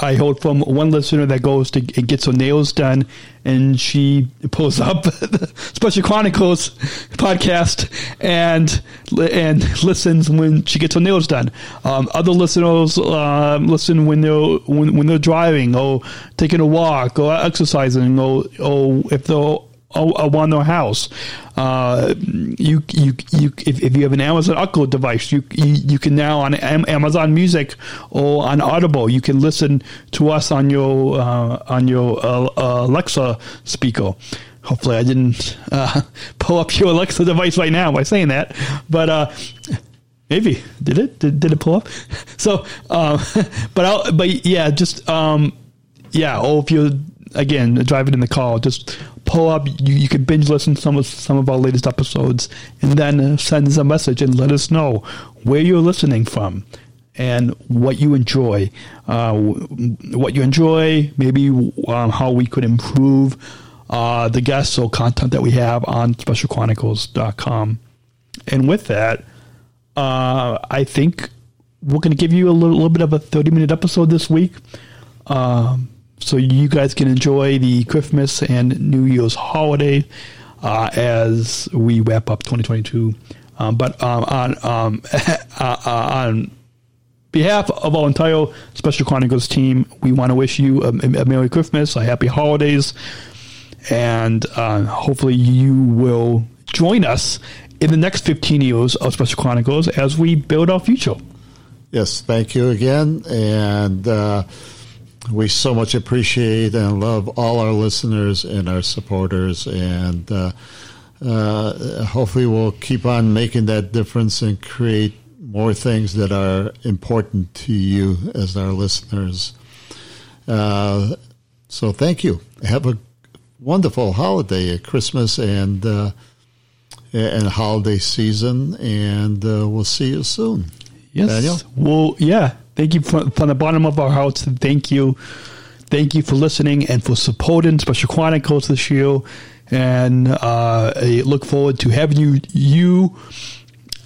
I 0.00 0.14
heard 0.14 0.40
from 0.40 0.60
one 0.60 0.90
listener 0.90 1.26
that 1.26 1.42
goes 1.42 1.70
to 1.72 1.80
get 1.80 2.24
her 2.24 2.32
nails 2.32 2.72
done, 2.72 3.06
and 3.44 3.78
she 3.80 4.28
pulls 4.50 4.80
up 4.88 5.04
the 5.04 5.50
Special 5.56 6.02
Chronicles 6.02 6.70
podcast 7.16 7.90
and 8.20 8.80
and 9.32 9.84
listens 9.84 10.28
when 10.28 10.64
she 10.64 10.78
gets 10.78 10.94
her 10.94 11.00
nails 11.00 11.26
done. 11.26 11.50
Um, 11.84 12.08
other 12.14 12.32
listeners 12.32 12.98
uh, 12.98 13.58
listen 13.60 14.06
when 14.06 14.20
they're 14.20 14.32
when, 14.66 14.96
when 14.96 15.06
they're 15.06 15.18
driving 15.18 15.74
or 15.74 16.02
taking 16.36 16.60
a 16.60 16.66
walk 16.66 17.18
or 17.18 17.34
exercising 17.34 18.18
or 18.18 18.44
or 18.58 19.02
if 19.10 19.24
they're 19.24 19.58
around 19.94 20.50
their 20.50 20.64
house. 20.64 21.08
Uh, 21.56 22.14
you, 22.18 22.82
you, 22.92 23.14
you, 23.32 23.52
if, 23.58 23.82
if, 23.82 23.96
you 23.96 24.02
have 24.02 24.12
an 24.12 24.20
Amazon 24.20 24.58
Echo 24.58 24.84
device, 24.86 25.32
you, 25.32 25.42
you, 25.52 25.74
you 25.74 25.98
can 25.98 26.14
now 26.14 26.40
on 26.40 26.54
Amazon 26.54 27.34
Music 27.34 27.74
or 28.10 28.46
on 28.46 28.60
Audible, 28.60 29.08
you 29.08 29.20
can 29.20 29.40
listen 29.40 29.82
to 30.12 30.30
us 30.30 30.50
on 30.50 30.68
your 30.68 31.18
uh, 31.18 31.62
on 31.68 31.88
your 31.88 32.24
uh, 32.24 32.50
Alexa 32.56 33.38
speaker. 33.64 34.14
Hopefully, 34.62 34.96
I 34.96 35.02
didn't 35.02 35.56
uh, 35.72 36.02
pull 36.38 36.58
up 36.58 36.76
your 36.78 36.88
Alexa 36.88 37.24
device 37.24 37.56
right 37.56 37.72
now 37.72 37.92
by 37.92 38.02
saying 38.02 38.28
that, 38.28 38.54
but 38.90 39.08
uh, 39.08 39.32
maybe 40.28 40.62
did 40.82 40.98
it? 40.98 41.18
Did, 41.20 41.40
did 41.40 41.52
it 41.52 41.60
pull 41.60 41.76
up? 41.76 41.88
So, 42.38 42.66
um, 42.90 43.18
but 43.74 43.86
I'll, 43.86 44.12
but 44.12 44.44
yeah, 44.44 44.70
just 44.70 45.08
um, 45.08 45.56
yeah. 46.10 46.38
Or 46.38 46.62
if 46.62 46.70
you're 46.70 46.90
again 47.34 47.74
driving 47.74 48.12
in 48.12 48.20
the 48.20 48.28
car, 48.28 48.58
just 48.58 48.98
pull 49.26 49.48
up. 49.48 49.66
You, 49.66 49.94
you 49.94 50.08
can 50.08 50.24
binge 50.24 50.48
listen 50.48 50.76
some 50.76 50.96
of 50.96 51.06
some 51.06 51.36
of 51.36 51.50
our 51.50 51.58
latest 51.58 51.86
episodes, 51.86 52.48
and 52.82 52.92
then 52.92 53.20
uh, 53.20 53.36
send 53.36 53.68
us 53.68 53.76
a 53.76 53.84
message 53.84 54.22
and 54.22 54.38
let 54.38 54.52
us 54.52 54.70
know 54.70 55.02
where 55.42 55.60
you're 55.60 55.80
listening 55.80 56.24
from 56.24 56.64
and 57.18 57.50
what 57.68 57.98
you 57.98 58.14
enjoy, 58.14 58.70
uh, 59.08 59.34
what 59.34 60.34
you 60.34 60.42
enjoy, 60.42 61.10
maybe 61.16 61.48
um, 61.88 62.10
how 62.10 62.30
we 62.30 62.46
could 62.46 62.64
improve 62.64 63.36
uh, 63.88 64.28
the 64.28 64.40
guests 64.40 64.78
or 64.78 64.90
content 64.90 65.30
that 65.32 65.42
we 65.42 65.50
have 65.52 65.84
on 65.86 66.14
specialchronicles.com. 66.14 67.78
And 68.48 68.68
with 68.68 68.86
that, 68.88 69.24
uh, 69.96 70.58
I 70.70 70.84
think 70.84 71.30
we're 71.82 72.00
going 72.00 72.10
to 72.10 72.16
give 72.16 72.32
you 72.32 72.48
a 72.48 72.52
little, 72.52 72.76
little, 72.76 72.90
bit 72.90 73.02
of 73.02 73.12
a 73.12 73.18
30 73.18 73.50
minute 73.50 73.70
episode 73.70 74.10
this 74.10 74.28
week. 74.28 74.52
Um, 75.26 75.88
so 76.20 76.36
you 76.36 76.68
guys 76.68 76.94
can 76.94 77.08
enjoy 77.08 77.58
the 77.58 77.84
Christmas 77.84 78.42
and 78.42 78.78
New 78.80 79.04
Year's 79.04 79.34
holiday 79.34 80.04
uh, 80.62 80.90
as 80.94 81.68
we 81.72 82.00
wrap 82.00 82.30
up 82.30 82.42
2022. 82.42 83.14
Um, 83.58 83.76
but 83.76 84.02
um, 84.02 84.24
on 84.24 84.64
um, 84.64 85.02
uh, 85.12 85.76
uh, 85.86 86.26
on 86.26 86.50
behalf 87.32 87.70
of 87.70 87.94
our 87.94 88.06
entire 88.06 88.46
Special 88.74 89.06
Chronicles 89.06 89.48
team, 89.48 89.86
we 90.02 90.12
want 90.12 90.30
to 90.30 90.34
wish 90.34 90.58
you 90.58 90.82
a, 90.82 90.88
a 90.88 91.24
Merry 91.24 91.48
Christmas, 91.48 91.96
a 91.96 92.04
Happy 92.04 92.26
Holidays, 92.26 92.94
and 93.90 94.44
uh, 94.56 94.82
hopefully 94.84 95.34
you 95.34 95.82
will 95.84 96.46
join 96.66 97.04
us 97.04 97.38
in 97.80 97.90
the 97.90 97.96
next 97.96 98.24
15 98.24 98.60
years 98.60 98.96
of 98.96 99.12
Special 99.12 99.40
Chronicles 99.42 99.88
as 99.88 100.18
we 100.18 100.34
build 100.34 100.70
our 100.70 100.80
future. 100.80 101.14
Yes, 101.90 102.20
thank 102.20 102.54
you 102.54 102.70
again, 102.70 103.22
and 103.28 104.06
uh, 104.06 104.42
we 105.30 105.48
so 105.48 105.74
much 105.74 105.94
appreciate 105.94 106.74
and 106.74 107.00
love 107.00 107.28
all 107.38 107.60
our 107.60 107.72
listeners 107.72 108.44
and 108.44 108.68
our 108.68 108.82
supporters, 108.82 109.66
and 109.66 110.30
uh, 110.30 110.52
uh, 111.24 112.04
hopefully 112.04 112.46
we'll 112.46 112.72
keep 112.72 113.06
on 113.06 113.32
making 113.32 113.66
that 113.66 113.92
difference 113.92 114.42
and 114.42 114.60
create 114.60 115.14
more 115.40 115.74
things 115.74 116.14
that 116.14 116.32
are 116.32 116.72
important 116.84 117.54
to 117.54 117.72
you 117.72 118.16
as 118.34 118.56
our 118.56 118.72
listeners. 118.72 119.54
Uh, 120.46 121.16
so 121.68 121.92
thank 121.92 122.22
you. 122.22 122.40
Have 122.62 122.86
a 122.86 122.98
wonderful 123.60 124.12
holiday, 124.12 124.78
Christmas 124.78 125.38
and 125.38 125.84
uh, 125.84 126.10
and 127.12 127.46
holiday 127.46 127.98
season, 127.98 128.74
and 128.76 129.44
uh, 129.44 129.68
we'll 129.68 129.84
see 129.84 130.10
you 130.10 130.22
soon. 130.22 130.66
Yes. 131.12 131.28
Daniel? 131.28 131.58
Well, 131.76 132.16
yeah. 132.18 132.56
Thank 132.76 132.94
you 132.94 133.00
from, 133.00 133.30
from 133.32 133.48
the 133.48 133.54
bottom 133.54 133.84
of 133.86 133.98
our 133.98 134.10
hearts. 134.10 134.44
Thank 134.44 134.90
you. 134.90 135.16
Thank 135.88 136.14
you 136.14 136.22
for 136.22 136.34
listening 136.34 136.86
and 136.88 137.02
for 137.02 137.16
supporting 137.16 137.78
Special 137.78 138.08
Chronicles 138.12 138.68
this 138.68 138.90
year. 138.90 139.18
And 139.70 140.28
uh, 140.28 140.92
I 140.94 141.22
look 141.24 141.44
forward 141.44 141.78
to 141.80 141.88
having 141.88 142.18
you 142.18 142.40
you 142.52 143.16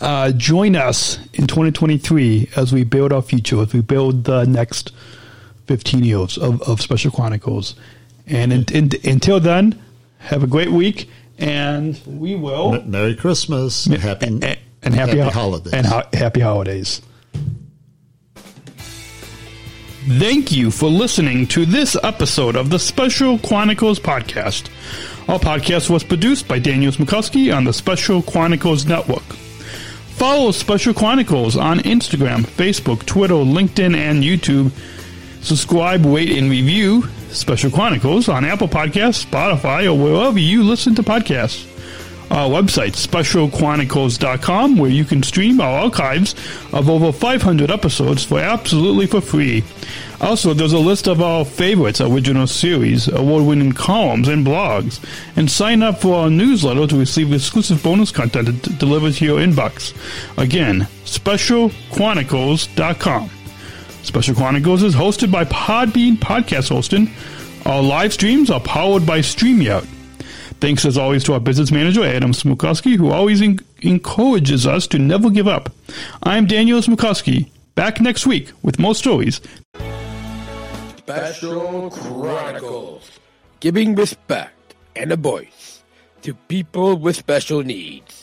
uh, 0.01 0.33
join 0.33 0.77
us 0.77 1.19
in 1.35 1.47
2023 1.47 2.51
as 2.57 2.73
we 2.73 2.85
build 2.85 3.13
our 3.13 3.23
future, 3.23 3.61
as 3.61 3.73
we 3.75 3.81
build 3.83 4.25
the 4.25 4.45
next 4.47 4.93
15 5.67 6.05
years 6.05 6.39
of, 6.39 6.63
of 6.63 6.81
Special 6.81 7.11
Chronicles. 7.11 7.75
And 8.27 8.53
in, 8.53 8.65
in, 8.73 8.91
until 9.05 9.41
then, 9.41 9.79
have 10.19 10.43
a 10.43 10.47
great 10.47 10.71
week, 10.71 11.11
and 11.39 12.01
we 12.07 12.37
will. 12.37 12.81
Merry 12.83 13.15
Christmas. 13.17 13.87
Happy, 13.87 14.27
and, 14.27 14.45
and 14.45 14.95
happy, 14.95 15.19
happy 15.19 15.19
ho- 15.21 15.31
holidays. 15.31 15.73
And 15.75 15.87
ho- 15.87 16.09
happy 16.13 16.41
holidays. 16.41 17.03
Thank 20.19 20.51
you 20.51 20.73
for 20.73 20.89
listening 20.89 21.47
to 21.49 21.65
this 21.65 21.97
episode 22.03 22.57
of 22.57 22.69
the 22.69 22.81
Special 22.81 23.39
Chronicles 23.39 24.01
podcast. 24.01 24.69
Our 25.29 25.39
podcast 25.39 25.89
was 25.89 26.03
produced 26.03 26.49
by 26.49 26.59
Daniel 26.59 26.91
Smrokowski 26.91 27.57
on 27.57 27.63
the 27.63 27.73
Special 27.73 28.21
Chronicles 28.21 28.87
Network. 28.87 29.23
Follow 29.23 30.51
Special 30.51 30.93
Chronicles 30.93 31.57
on 31.57 31.79
Instagram, 31.79 32.41
Facebook, 32.41 33.07
Twitter, 33.07 33.35
LinkedIn, 33.35 33.95
and 33.95 34.25
YouTube. 34.25 34.73
Subscribe, 35.43 36.05
rate, 36.05 36.37
and 36.37 36.51
review 36.51 37.05
Special 37.29 37.71
Chronicles 37.71 38.29
on 38.29 38.45
Apple 38.45 38.69
Podcasts, 38.69 39.25
Spotify, 39.25 39.87
or 39.87 39.95
wherever 39.97 40.41
you 40.41 40.65
listen 40.65 40.97
to 40.97 41.05
podcasts. 41.05 41.70
Our 42.31 42.49
website, 42.49 42.93
specialchronicles.com, 42.95 44.77
where 44.77 44.91
you 44.91 45.05
can 45.05 45.25
stream 45.25 45.61
our 45.61 45.81
archives 45.85 46.35
of 46.73 46.89
over 46.89 47.11
500 47.11 47.73
episodes 47.73 48.23
for 48.25 48.39
absolutely 48.39 49.09
for 49.09 49.21
free. 49.21 49.65
Also, 50.21 50.55
there's 50.55 50.73
a 50.73 50.79
list 50.79 51.09
of 51.09 51.21
our 51.21 51.45
favorites, 51.45 52.01
original 52.01 52.47
series, 52.47 53.09
award-winning 53.09 53.73
columns, 53.73 54.29
and 54.29 54.47
blogs. 54.47 55.01
And 55.35 55.51
sign 55.51 55.83
up 55.83 56.01
for 56.01 56.15
our 56.15 56.31
newsletter 56.31 56.87
to 56.87 56.97
receive 56.99 57.33
exclusive 57.33 57.83
bonus 57.83 58.13
content 58.13 58.63
d- 58.63 58.77
delivers 58.79 59.19
to 59.19 59.25
your 59.25 59.41
inbox. 59.41 59.93
Again, 60.39 60.87
specialchronicles.com. 61.05 63.31
Special 64.03 64.35
Chronicles 64.35 64.83
is 64.85 64.95
hosted 64.95 65.33
by 65.33 65.45
Podbean 65.47 66.17
Podcast 66.17 66.69
Hosting. 66.69 67.11
Our 67.67 67.83
live 67.83 68.13
streams 68.13 68.51
are 68.51 68.61
powered 68.61 69.05
by 69.05 69.19
StreamYard. 69.19 69.87
Thanks 70.61 70.85
as 70.85 70.99
always 70.99 71.25
to 71.25 71.33
our 71.33 71.41
business 71.41 71.71
manager, 71.73 72.05
Adam 72.05 72.33
Smrokowski, 72.33 72.97
who 72.97 73.11
always 73.11 73.41
en- 73.41 73.61
encourages 73.81 74.67
us 74.67 74.87
to 74.89 74.99
never 74.99 75.31
give 75.31 75.49
up. 75.49 75.73
I'm 76.23 76.47
Daniel 76.47 76.81
Smrokowski, 76.81 77.49
back 77.75 77.99
next 78.01 78.27
week 78.27 78.53
with 78.63 78.79
more 78.79 78.95
stories. 78.95 79.41
Special 80.99 81.91
Chronicles. 81.91 83.11
Giving 83.61 83.95
respect 83.95 84.75
and 84.95 85.13
a 85.13 85.17
voice 85.17 85.83
to 86.23 86.35
people 86.35 86.97
with 86.97 87.17
special 87.17 87.63
needs. 87.63 88.20